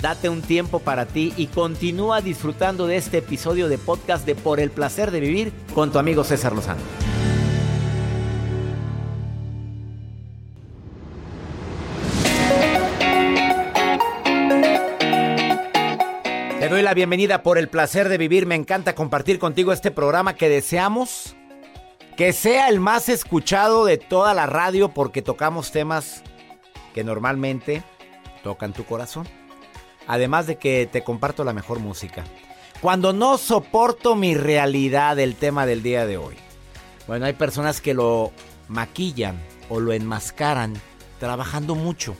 Date 0.00 0.30
un 0.30 0.40
tiempo 0.40 0.78
para 0.78 1.04
ti 1.04 1.34
y 1.36 1.48
continúa 1.48 2.22
disfrutando 2.22 2.86
de 2.86 2.96
este 2.96 3.18
episodio 3.18 3.68
de 3.68 3.76
podcast 3.76 4.24
de 4.24 4.34
Por 4.34 4.58
el 4.58 4.70
placer 4.70 5.10
de 5.10 5.20
vivir 5.20 5.52
con 5.74 5.92
tu 5.92 5.98
amigo 5.98 6.24
César 6.24 6.54
Lozano. 6.54 6.80
Te 16.58 16.68
doy 16.68 16.80
la 16.80 16.94
bienvenida 16.94 17.42
por 17.42 17.58
el 17.58 17.68
placer 17.68 18.08
de 18.08 18.16
vivir. 18.16 18.46
Me 18.46 18.54
encanta 18.54 18.94
compartir 18.94 19.38
contigo 19.38 19.70
este 19.72 19.90
programa 19.90 20.34
que 20.34 20.48
deseamos 20.48 21.36
que 22.16 22.32
sea 22.32 22.68
el 22.68 22.80
más 22.80 23.10
escuchado 23.10 23.84
de 23.84 23.98
toda 23.98 24.32
la 24.32 24.46
radio 24.46 24.88
porque 24.88 25.20
tocamos 25.20 25.72
temas 25.72 26.22
que 26.94 27.04
normalmente 27.04 27.82
tocan 28.42 28.72
tu 28.72 28.84
corazón. 28.84 29.26
Además 30.10 30.48
de 30.48 30.56
que 30.56 30.88
te 30.90 31.04
comparto 31.04 31.44
la 31.44 31.52
mejor 31.52 31.78
música. 31.78 32.24
Cuando 32.80 33.12
no 33.12 33.38
soporto 33.38 34.16
mi 34.16 34.34
realidad, 34.34 35.16
el 35.20 35.36
tema 35.36 35.66
del 35.66 35.84
día 35.84 36.04
de 36.04 36.16
hoy. 36.16 36.34
Bueno, 37.06 37.26
hay 37.26 37.34
personas 37.34 37.80
que 37.80 37.94
lo 37.94 38.32
maquillan 38.66 39.40
o 39.68 39.78
lo 39.78 39.92
enmascaran 39.92 40.74
trabajando 41.20 41.76
mucho 41.76 42.16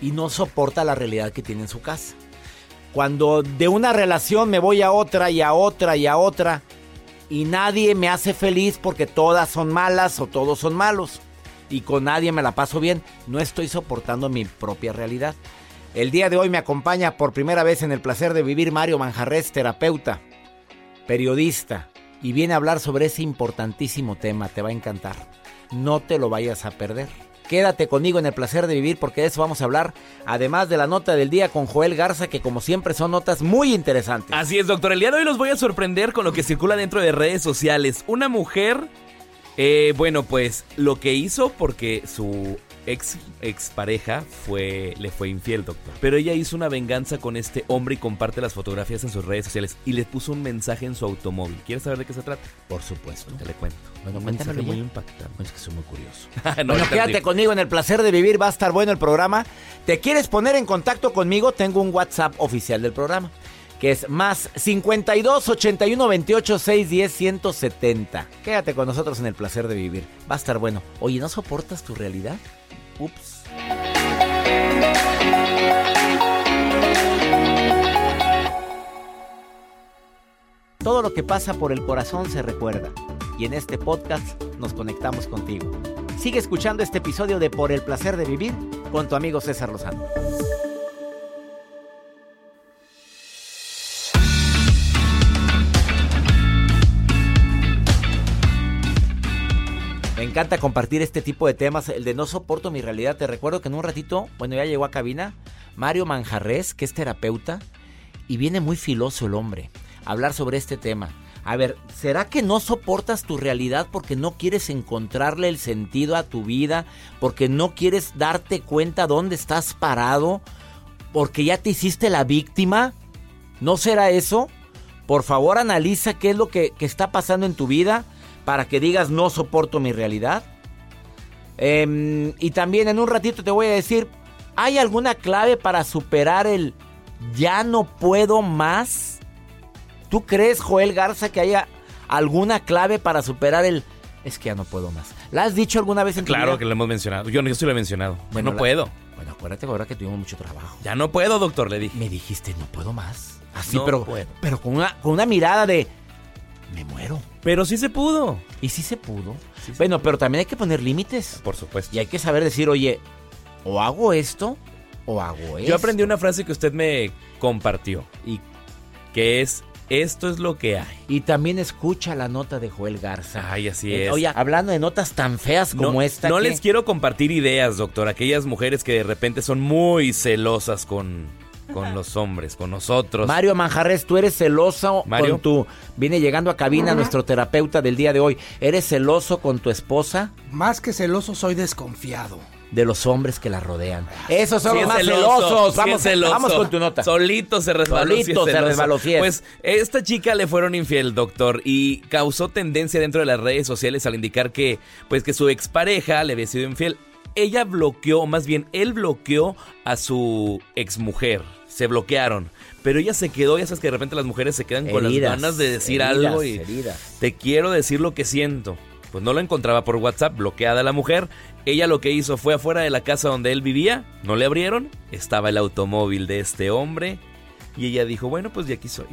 y 0.00 0.12
no 0.12 0.30
soporta 0.30 0.82
la 0.82 0.94
realidad 0.94 1.32
que 1.32 1.42
tiene 1.42 1.60
en 1.60 1.68
su 1.68 1.82
casa. 1.82 2.14
Cuando 2.94 3.42
de 3.42 3.68
una 3.68 3.92
relación 3.92 4.48
me 4.48 4.58
voy 4.58 4.80
a 4.80 4.90
otra 4.90 5.30
y 5.30 5.42
a 5.42 5.52
otra 5.52 5.98
y 5.98 6.06
a 6.06 6.16
otra 6.16 6.62
y 7.28 7.44
nadie 7.44 7.94
me 7.94 8.08
hace 8.08 8.32
feliz 8.32 8.78
porque 8.80 9.06
todas 9.06 9.50
son 9.50 9.70
malas 9.70 10.18
o 10.18 10.28
todos 10.28 10.58
son 10.58 10.74
malos 10.74 11.20
y 11.68 11.82
con 11.82 12.04
nadie 12.04 12.32
me 12.32 12.40
la 12.40 12.54
paso 12.54 12.80
bien, 12.80 13.02
no 13.26 13.38
estoy 13.38 13.68
soportando 13.68 14.30
mi 14.30 14.46
propia 14.46 14.94
realidad. 14.94 15.34
El 15.92 16.12
día 16.12 16.30
de 16.30 16.36
hoy 16.36 16.48
me 16.48 16.58
acompaña 16.58 17.16
por 17.16 17.32
primera 17.32 17.64
vez 17.64 17.82
en 17.82 17.90
el 17.90 18.00
placer 18.00 18.32
de 18.32 18.44
vivir 18.44 18.70
Mario 18.70 18.96
Manjarres, 18.96 19.50
terapeuta, 19.50 20.20
periodista, 21.08 21.88
y 22.22 22.32
viene 22.32 22.54
a 22.54 22.58
hablar 22.58 22.78
sobre 22.78 23.06
ese 23.06 23.22
importantísimo 23.22 24.14
tema. 24.14 24.48
Te 24.48 24.62
va 24.62 24.68
a 24.68 24.72
encantar. 24.72 25.16
No 25.72 25.98
te 25.98 26.20
lo 26.20 26.30
vayas 26.30 26.64
a 26.64 26.70
perder. 26.70 27.08
Quédate 27.48 27.88
conmigo 27.88 28.20
en 28.20 28.26
el 28.26 28.32
placer 28.32 28.68
de 28.68 28.74
vivir 28.74 28.98
porque 28.98 29.22
de 29.22 29.26
eso 29.26 29.40
vamos 29.40 29.60
a 29.60 29.64
hablar, 29.64 29.92
además 30.26 30.68
de 30.68 30.76
la 30.76 30.86
nota 30.86 31.16
del 31.16 31.28
día 31.28 31.48
con 31.48 31.66
Joel 31.66 31.96
Garza, 31.96 32.28
que 32.28 32.40
como 32.40 32.60
siempre 32.60 32.94
son 32.94 33.10
notas 33.10 33.42
muy 33.42 33.74
interesantes. 33.74 34.30
Así 34.32 34.60
es, 34.60 34.68
doctor. 34.68 34.92
El 34.92 35.00
día 35.00 35.10
de 35.10 35.16
hoy 35.16 35.24
los 35.24 35.38
voy 35.38 35.48
a 35.48 35.56
sorprender 35.56 36.12
con 36.12 36.24
lo 36.24 36.32
que 36.32 36.44
circula 36.44 36.76
dentro 36.76 37.00
de 37.00 37.10
redes 37.10 37.42
sociales. 37.42 38.04
Una 38.06 38.28
mujer, 38.28 38.88
eh, 39.56 39.92
bueno, 39.96 40.22
pues 40.22 40.64
lo 40.76 41.00
que 41.00 41.14
hizo 41.14 41.48
porque 41.48 42.04
su 42.06 42.56
ex, 42.86 43.16
ex 43.40 43.70
pareja 43.70 44.22
fue, 44.46 44.94
le 44.98 45.10
fue 45.10 45.28
infiel, 45.28 45.64
doctor. 45.64 45.94
Pero 46.00 46.16
ella 46.16 46.32
hizo 46.32 46.56
una 46.56 46.68
venganza 46.68 47.18
con 47.18 47.36
este 47.36 47.64
hombre 47.68 47.94
y 47.94 47.98
comparte 47.98 48.40
las 48.40 48.54
fotografías 48.54 49.04
en 49.04 49.10
sus 49.10 49.24
redes 49.24 49.46
sociales 49.46 49.76
y 49.84 49.92
le 49.92 50.04
puso 50.04 50.32
un 50.32 50.42
mensaje 50.42 50.86
en 50.86 50.94
su 50.94 51.04
automóvil. 51.04 51.56
¿Quieres 51.66 51.84
saber 51.84 51.98
de 51.98 52.04
qué 52.04 52.12
se 52.12 52.22
trata? 52.22 52.42
Por 52.68 52.82
supuesto. 52.82 53.32
Te 53.34 53.44
le 53.44 53.52
cuento. 53.54 53.76
Bueno, 54.04 54.18
un 54.18 54.24
mensaje 54.24 54.62
muy 54.62 54.78
impactante. 54.78 55.42
Es 55.42 55.52
que 55.52 55.58
soy 55.58 55.74
muy 55.74 55.84
curioso. 55.84 56.28
No, 56.64 56.74
bueno, 56.74 56.88
quédate 56.88 57.22
conmigo 57.22 57.52
en 57.52 57.58
el 57.58 57.68
placer 57.68 58.02
de 58.02 58.10
vivir, 58.10 58.40
va 58.40 58.46
a 58.46 58.50
estar 58.50 58.72
bueno 58.72 58.92
el 58.92 58.98
programa. 58.98 59.44
¿Te 59.86 59.98
quieres 60.00 60.28
poner 60.28 60.56
en 60.56 60.66
contacto 60.66 61.12
conmigo? 61.12 61.52
Tengo 61.52 61.80
un 61.80 61.92
WhatsApp 61.92 62.34
oficial 62.38 62.82
del 62.82 62.92
programa, 62.92 63.30
que 63.80 63.90
es 63.90 64.08
más 64.08 64.50
52 64.54 65.48
81 65.48 66.08
28 66.08 66.58
610 66.58 67.12
170. 67.12 68.26
Quédate 68.44 68.74
con 68.74 68.86
nosotros 68.86 69.18
en 69.20 69.26
el 69.26 69.34
placer 69.34 69.68
de 69.68 69.74
vivir, 69.74 70.04
va 70.30 70.34
a 70.34 70.38
estar 70.38 70.58
bueno. 70.58 70.82
Oye, 71.00 71.18
¿no 71.18 71.28
soportas 71.28 71.82
tu 71.82 71.94
realidad? 71.94 72.36
Ups. 73.00 73.44
Todo 80.78 81.02
lo 81.02 81.12
que 81.12 81.22
pasa 81.22 81.54
por 81.54 81.72
el 81.72 81.84
corazón 81.84 82.30
se 82.30 82.42
recuerda 82.42 82.90
y 83.38 83.44
en 83.44 83.54
este 83.54 83.78
podcast 83.78 84.42
nos 84.58 84.72
conectamos 84.72 85.26
contigo. 85.26 85.70
Sigue 86.18 86.38
escuchando 86.38 86.82
este 86.82 86.98
episodio 86.98 87.38
de 87.38 87.50
Por 87.50 87.72
el 87.72 87.82
placer 87.82 88.16
de 88.16 88.24
vivir 88.24 88.54
con 88.92 89.08
tu 89.08 89.16
amigo 89.16 89.40
César 89.40 89.70
Lozano. 89.70 90.04
Encanta 100.30 100.58
compartir 100.58 101.02
este 101.02 101.22
tipo 101.22 101.48
de 101.48 101.54
temas, 101.54 101.88
el 101.88 102.04
de 102.04 102.14
no 102.14 102.24
soporto 102.24 102.70
mi 102.70 102.80
realidad. 102.80 103.16
Te 103.16 103.26
recuerdo 103.26 103.60
que 103.60 103.68
en 103.68 103.74
un 103.74 103.82
ratito, 103.82 104.28
bueno, 104.38 104.54
ya 104.54 104.64
llegó 104.64 104.84
a 104.84 104.92
cabina 104.92 105.34
Mario 105.74 106.06
Manjarres, 106.06 106.72
que 106.72 106.84
es 106.84 106.94
terapeuta, 106.94 107.58
y 108.28 108.36
viene 108.36 108.60
muy 108.60 108.76
filoso 108.76 109.26
el 109.26 109.34
hombre 109.34 109.70
a 110.04 110.12
hablar 110.12 110.32
sobre 110.32 110.56
este 110.56 110.76
tema. 110.76 111.08
A 111.42 111.56
ver, 111.56 111.76
¿será 111.92 112.26
que 112.26 112.42
no 112.42 112.60
soportas 112.60 113.24
tu 113.24 113.38
realidad 113.38 113.88
porque 113.90 114.14
no 114.14 114.38
quieres 114.38 114.70
encontrarle 114.70 115.48
el 115.48 115.58
sentido 115.58 116.14
a 116.14 116.22
tu 116.22 116.44
vida? 116.44 116.86
¿Porque 117.18 117.48
no 117.48 117.74
quieres 117.74 118.12
darte 118.16 118.60
cuenta 118.60 119.08
dónde 119.08 119.34
estás 119.34 119.74
parado? 119.74 120.42
¿Porque 121.12 121.42
ya 121.42 121.58
te 121.58 121.70
hiciste 121.70 122.08
la 122.08 122.22
víctima? 122.22 122.92
¿No 123.60 123.76
será 123.76 124.10
eso? 124.10 124.46
Por 125.08 125.24
favor, 125.24 125.58
analiza 125.58 126.14
qué 126.14 126.30
es 126.30 126.36
lo 126.36 126.50
que, 126.50 126.70
que 126.78 126.86
está 126.86 127.10
pasando 127.10 127.46
en 127.46 127.54
tu 127.54 127.66
vida 127.66 128.04
para 128.50 128.64
que 128.66 128.80
digas 128.80 129.10
no 129.10 129.30
soporto 129.30 129.78
mi 129.78 129.92
realidad. 129.92 130.42
Em, 131.56 132.32
y 132.40 132.50
también 132.50 132.88
en 132.88 132.98
un 132.98 133.06
ratito 133.06 133.44
te 133.44 133.52
voy 133.52 133.66
a 133.66 133.70
decir, 133.70 134.08
¿hay 134.56 134.76
alguna 134.76 135.14
clave 135.14 135.56
para 135.56 135.84
superar 135.84 136.48
el 136.48 136.74
ya 137.36 137.62
no 137.62 137.84
puedo 137.84 138.42
más? 138.42 139.20
¿Tú 140.08 140.26
crees, 140.26 140.60
Joel 140.60 140.94
Garza, 140.94 141.30
que 141.30 141.38
haya 141.40 141.68
alguna 142.08 142.58
clave 142.58 142.98
para 142.98 143.22
superar 143.22 143.64
el 143.64 143.84
es 144.24 144.36
que 144.40 144.46
ya 144.46 144.56
no 144.56 144.64
puedo 144.64 144.90
más? 144.90 145.14
¿La 145.30 145.44
has 145.44 145.54
dicho 145.54 145.78
alguna 145.78 146.02
vez 146.02 146.16
en 146.16 146.24
tu 146.24 146.32
Claro 146.32 146.58
que 146.58 146.64
lo 146.64 146.72
hemos 146.72 146.88
mencionado. 146.88 147.28
Yo, 147.30 147.40
yo 147.42 147.54
sí 147.54 147.64
lo 147.64 147.70
he 147.70 147.74
mencionado. 147.74 148.18
Bueno, 148.32 148.50
no 148.50 148.54
la- 148.54 148.58
puedo. 148.58 148.88
Bueno, 149.14 149.30
acuérdate 149.30 149.64
ahora 149.66 149.86
que 149.86 149.94
tuvimos 149.94 150.18
mucho 150.18 150.36
trabajo. 150.36 150.76
Ya 150.82 150.96
no 150.96 151.12
puedo, 151.12 151.38
doctor, 151.38 151.70
le 151.70 151.78
dije. 151.78 151.96
Me 151.96 152.08
dijiste, 152.08 152.52
no 152.58 152.66
puedo 152.66 152.92
más. 152.92 153.38
Así, 153.54 153.76
No 153.76 153.84
pero, 153.84 154.04
puedo. 154.04 154.26
pero 154.40 154.60
con 154.60 154.74
una, 154.74 154.98
con 155.02 155.12
una 155.12 155.24
mirada 155.24 155.66
de 155.66 155.86
me 156.74 156.84
muero. 156.84 157.20
Pero 157.42 157.64
sí 157.64 157.76
se 157.76 157.90
pudo. 157.90 158.38
Y 158.60 158.68
sí 158.68 158.82
se 158.82 158.96
pudo. 158.96 159.34
Sí 159.64 159.72
se 159.72 159.78
bueno, 159.78 160.00
pero 160.02 160.18
también 160.18 160.40
hay 160.40 160.46
que 160.46 160.56
poner 160.56 160.82
límites. 160.82 161.40
Por 161.42 161.56
supuesto. 161.56 161.94
Y 161.94 161.98
hay 161.98 162.06
que 162.06 162.18
saber 162.18 162.44
decir, 162.44 162.68
oye, 162.68 163.00
o 163.64 163.80
hago 163.80 164.12
esto 164.12 164.56
o 165.06 165.20
hago 165.20 165.58
esto. 165.58 165.68
Yo 165.68 165.74
aprendí 165.74 166.02
una 166.02 166.18
frase 166.18 166.44
que 166.44 166.52
usted 166.52 166.72
me 166.72 167.10
compartió 167.38 168.04
y 168.24 168.40
que 169.14 169.40
es 169.40 169.64
esto 169.88 170.30
es 170.30 170.38
lo 170.38 170.56
que 170.56 170.78
hay. 170.78 170.86
Y 171.08 171.22
también 171.22 171.58
escucha 171.58 172.14
la 172.14 172.28
nota 172.28 172.60
de 172.60 172.70
Joel 172.70 172.98
Garza. 173.00 173.52
Ay, 173.52 173.66
así 173.66 173.92
Eh, 173.92 174.06
es. 174.06 174.12
Oye, 174.12 174.28
hablando 174.28 174.70
de 174.70 174.78
notas 174.78 175.12
tan 175.14 175.36
feas 175.40 175.74
como 175.74 175.94
no, 175.94 176.02
esta. 176.02 176.28
no 176.28 176.36
que- 176.36 176.42
les 176.42 176.60
quiero 176.60 176.84
compartir 176.84 177.32
ideas, 177.32 177.76
doctor. 177.76 178.06
Aquellas 178.06 178.46
mujeres 178.46 178.84
que 178.84 178.92
de 178.92 179.02
repente 179.02 179.42
son 179.42 179.60
muy 179.60 180.12
celosas 180.12 180.86
con, 180.86 181.26
con 181.72 181.94
los 181.94 182.16
hombres, 182.16 182.56
con 182.56 182.70
nosotros. 182.70 183.26
Mario 183.26 183.54
Manjarres, 183.54 184.06
tú 184.06 184.16
eres 184.16 184.36
celoso 184.36 185.02
Mario. 185.06 185.32
con 185.32 185.40
tu... 185.40 185.66
Viene 185.96 186.20
llegando 186.20 186.50
a 186.50 186.56
cabina 186.56 186.94
nuestro 186.94 187.24
terapeuta 187.24 187.82
del 187.82 187.96
día 187.96 188.12
de 188.12 188.20
hoy. 188.20 188.38
¿Eres 188.60 188.86
celoso 188.88 189.38
con 189.38 189.58
tu 189.58 189.70
esposa? 189.70 190.32
Más 190.50 190.80
que 190.80 190.92
celoso, 190.92 191.34
soy 191.34 191.54
desconfiado. 191.54 192.38
de 192.70 192.84
los 192.84 193.04
hombres 193.06 193.40
que 193.40 193.50
la 193.50 193.58
rodean. 193.58 194.06
Esos 194.28 194.62
son 194.62 194.72
Sí 194.72 194.76
los 194.78 194.82
es 194.84 194.88
más 194.88 194.98
celoso, 194.98 195.20
celosos. 195.48 195.72
sí 195.72 195.76
Vamos, 195.78 196.02
celoso. 196.02 196.32
vamos 196.32 196.52
con 196.52 196.70
tu 196.70 196.78
nota. 196.78 197.02
Solito 197.02 197.60
se 197.60 197.72
resbaló. 197.72 198.14
sí 198.14 198.20
es 198.20 198.26
Solito 198.26 198.44
se 198.46 198.60
resbaló, 198.60 198.98
sí 199.00 199.14
es. 199.14 199.18
Pues 199.18 199.44
esta 199.64 200.02
chica 200.04 200.36
le 200.36 200.46
fueron 200.46 200.76
infiel, 200.76 201.12
doctor, 201.16 201.62
y 201.64 201.98
causó 202.02 202.48
tendencia 202.48 203.00
dentro 203.00 203.18
de 203.20 203.26
las 203.26 203.40
redes 203.40 203.66
sociales 203.66 204.06
al 204.06 204.14
indicar 204.14 204.52
que, 204.52 204.78
pues, 205.08 205.24
que 205.24 205.32
su 205.34 205.48
expareja 205.48 206.22
le 206.22 206.34
había 206.34 206.46
sido 206.46 206.64
infiel. 206.68 206.96
Ella 207.34 207.64
bloqueó, 207.64 208.20
o 208.20 208.26
más 208.26 208.46
bien, 208.46 208.66
él 208.72 208.92
bloqueó 208.92 209.56
a 209.84 209.96
su 209.96 210.60
exmujer. 210.76 211.42
Se 211.70 211.86
bloquearon. 211.86 212.50
Pero 212.82 212.98
ella 212.98 213.14
se 213.14 213.30
quedó, 213.30 213.58
ya 213.58 213.66
sabes 213.66 213.80
que 213.80 213.86
de 213.86 213.92
repente 213.92 214.16
las 214.16 214.24
mujeres 214.24 214.56
se 214.56 214.64
quedan 214.64 214.88
con 214.88 215.04
las 215.04 215.16
ganas 215.16 215.56
de 215.56 215.70
decir 215.70 216.02
heridas, 216.02 216.26
algo 216.26 216.42
y 216.42 216.56
heridas. 216.56 217.16
te 217.20 217.34
quiero 217.34 217.70
decir 217.70 218.00
lo 218.00 218.12
que 218.12 218.24
siento. 218.24 218.76
Pues 219.12 219.24
no 219.24 219.32
lo 219.32 219.40
encontraba 219.40 219.84
por 219.84 219.96
WhatsApp, 219.96 220.36
bloqueada 220.36 220.82
la 220.82 220.92
mujer. 220.92 221.28
Ella 221.64 221.86
lo 221.86 222.00
que 222.00 222.12
hizo 222.12 222.36
fue 222.36 222.54
afuera 222.54 222.82
de 222.82 222.90
la 222.90 223.00
casa 223.00 223.28
donde 223.28 223.52
él 223.52 223.62
vivía, 223.62 224.04
no 224.22 224.36
le 224.36 224.44
abrieron, 224.44 224.88
estaba 225.10 225.48
el 225.48 225.56
automóvil 225.56 226.26
de 226.26 226.40
este 226.40 226.70
hombre 226.70 227.18
y 227.76 227.86
ella 227.86 228.04
dijo, 228.04 228.28
bueno, 228.28 228.50
pues 228.52 228.66
de 228.66 228.74
aquí 228.74 228.88
soy. 228.88 229.06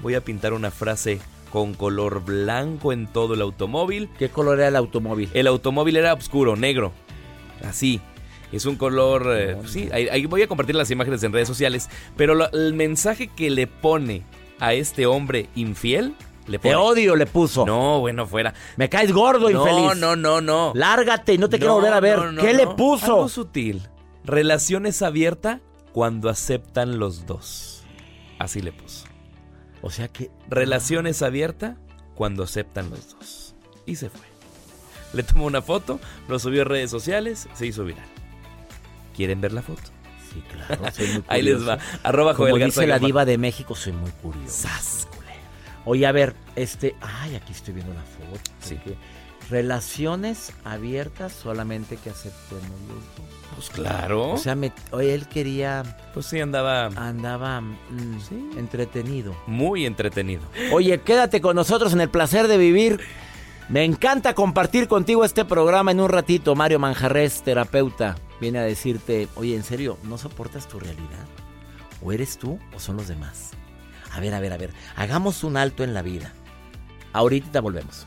Voy 0.00 0.14
a 0.14 0.20
pintar 0.22 0.52
una 0.52 0.70
frase 0.70 1.20
con 1.50 1.74
color 1.74 2.24
blanco 2.24 2.92
en 2.92 3.06
todo 3.06 3.34
el 3.34 3.40
automóvil. 3.40 4.08
¿Qué 4.18 4.28
color 4.28 4.58
era 4.58 4.68
el 4.68 4.76
automóvil? 4.76 5.30
El 5.34 5.46
automóvil 5.46 5.96
era 5.96 6.14
oscuro, 6.14 6.56
negro. 6.56 6.92
Así. 7.64 8.00
Es 8.52 8.64
un 8.66 8.76
color... 8.76 9.26
eh, 9.36 9.56
sí, 9.66 9.88
ahí, 9.92 10.08
ahí 10.08 10.26
voy 10.26 10.42
a 10.42 10.48
compartir 10.48 10.74
las 10.74 10.90
imágenes 10.90 11.22
en 11.22 11.32
redes 11.32 11.48
sociales. 11.48 11.88
Pero 12.16 12.34
lo- 12.34 12.50
el 12.52 12.74
mensaje 12.74 13.28
que 13.28 13.50
le 13.50 13.66
pone 13.66 14.24
a 14.60 14.72
este 14.74 15.06
hombre 15.06 15.48
infiel... 15.54 16.14
Le 16.46 16.58
Te 16.58 16.74
odio, 16.74 17.14
le 17.14 17.26
puso. 17.26 17.66
No, 17.66 18.00
bueno, 18.00 18.26
fuera. 18.26 18.54
Me 18.78 18.88
caes 18.88 19.12
gordo, 19.12 19.50
No, 19.50 19.68
infeliz. 19.68 20.00
no, 20.00 20.16
no, 20.16 20.40
no. 20.40 20.72
Lárgate 20.74 21.34
y 21.34 21.38
no 21.38 21.50
te 21.50 21.58
quiero 21.58 21.74
No, 21.74 21.80
volver 21.80 21.92
a 21.92 22.00
ver. 22.00 22.18
no, 22.20 22.32
no, 22.32 22.40
¿Qué 22.42 22.54
le 22.54 22.64
no. 22.64 22.74
puso? 22.74 23.04
Algo 23.04 23.28
sutil. 23.28 23.86
Relaciones 24.24 25.02
abierta 25.02 25.60
cuando 25.92 26.30
aceptan 26.30 26.98
los 26.98 27.26
dos. 27.26 27.82
Así 28.38 28.62
le 28.62 28.72
puso. 28.72 29.04
O 29.82 29.90
sea 29.90 30.08
que. 30.08 30.30
Relaciones 30.48 31.20
abierta 31.20 31.76
cuando 32.14 32.44
aceptan 32.44 32.88
los 32.88 33.10
dos. 33.18 33.54
Y 33.84 33.96
se 33.96 34.08
fue. 34.08 34.26
Le 35.12 35.24
tomó 35.24 35.44
una 35.44 35.60
foto, 35.60 36.00
lo 36.28 36.38
subió 36.38 36.62
a 36.62 36.64
redes 36.64 36.90
sociales, 36.90 37.46
se 37.52 37.66
hizo 37.66 37.84
viral. 37.84 38.06
¿Quieren 39.18 39.40
ver 39.40 39.52
la 39.52 39.62
foto? 39.62 39.82
Sí, 40.32 40.40
claro. 40.48 40.90
Soy 40.94 41.08
muy 41.08 41.24
Ahí 41.28 41.42
les 41.42 41.66
va. 41.68 41.76
Arroba 42.04 42.34
Como 42.34 42.50
Joel 42.50 42.66
dice 42.66 42.86
Garza 42.86 43.00
la 43.00 43.04
diva 43.04 43.24
de 43.24 43.36
México, 43.36 43.74
soy 43.74 43.92
muy 43.92 44.10
curioso. 44.22 44.48
Sas. 44.68 45.08
Oye, 45.84 46.06
a 46.06 46.12
ver, 46.12 46.36
este. 46.54 46.94
Ay, 47.00 47.34
aquí 47.34 47.50
estoy 47.52 47.74
viendo 47.74 47.92
la 47.94 48.02
foto. 48.02 48.40
Sí. 48.60 48.76
porque 48.76 48.96
Relaciones 49.50 50.52
abiertas 50.64 51.32
solamente 51.32 51.96
que 51.96 52.10
aceptemos 52.10 52.62
los 52.86 52.98
dos. 53.16 53.26
Pues 53.56 53.70
claro. 53.70 54.30
O 54.34 54.36
sea, 54.38 54.54
me- 54.54 54.72
oye, 54.92 55.14
él 55.14 55.26
quería. 55.26 55.96
pues 56.14 56.26
sí, 56.26 56.38
andaba 56.38 56.86
Andaba 56.94 57.60
mm, 57.60 58.20
Sí. 58.20 58.50
entretenido. 58.56 59.34
muy 59.48 59.84
entretenido. 59.84 60.42
Oye, 60.72 61.00
quédate 61.00 61.40
con 61.40 61.56
nosotros 61.56 61.92
en 61.92 62.00
el 62.02 62.08
placer 62.10 62.46
de 62.46 62.56
vivir. 62.58 63.00
Me 63.68 63.82
encanta 63.84 64.34
compartir 64.34 64.86
contigo 64.86 65.24
este 65.24 65.44
programa 65.44 65.90
en 65.90 66.00
un 66.00 66.08
ratito. 66.08 66.54
Mario 66.54 66.78
Manjarres, 66.78 67.42
terapeuta, 67.42 68.16
viene 68.40 68.58
a 68.58 68.62
decirte, 68.62 69.28
oye, 69.36 69.54
en 69.54 69.64
serio, 69.64 69.98
¿no 70.04 70.18
soportas 70.18 70.68
tu 70.68 70.78
realidad? 70.78 71.26
¿O 72.02 72.12
eres 72.12 72.38
tú 72.38 72.58
o 72.74 72.80
son 72.80 72.96
los 72.96 73.08
demás? 73.08 73.50
A 74.12 74.20
ver, 74.20 74.34
a 74.34 74.40
ver, 74.40 74.52
a 74.52 74.56
ver, 74.56 74.72
hagamos 74.96 75.44
un 75.44 75.56
alto 75.56 75.84
en 75.84 75.94
la 75.94 76.02
vida. 76.02 76.32
Ahorita 77.12 77.60
volvemos. 77.60 78.06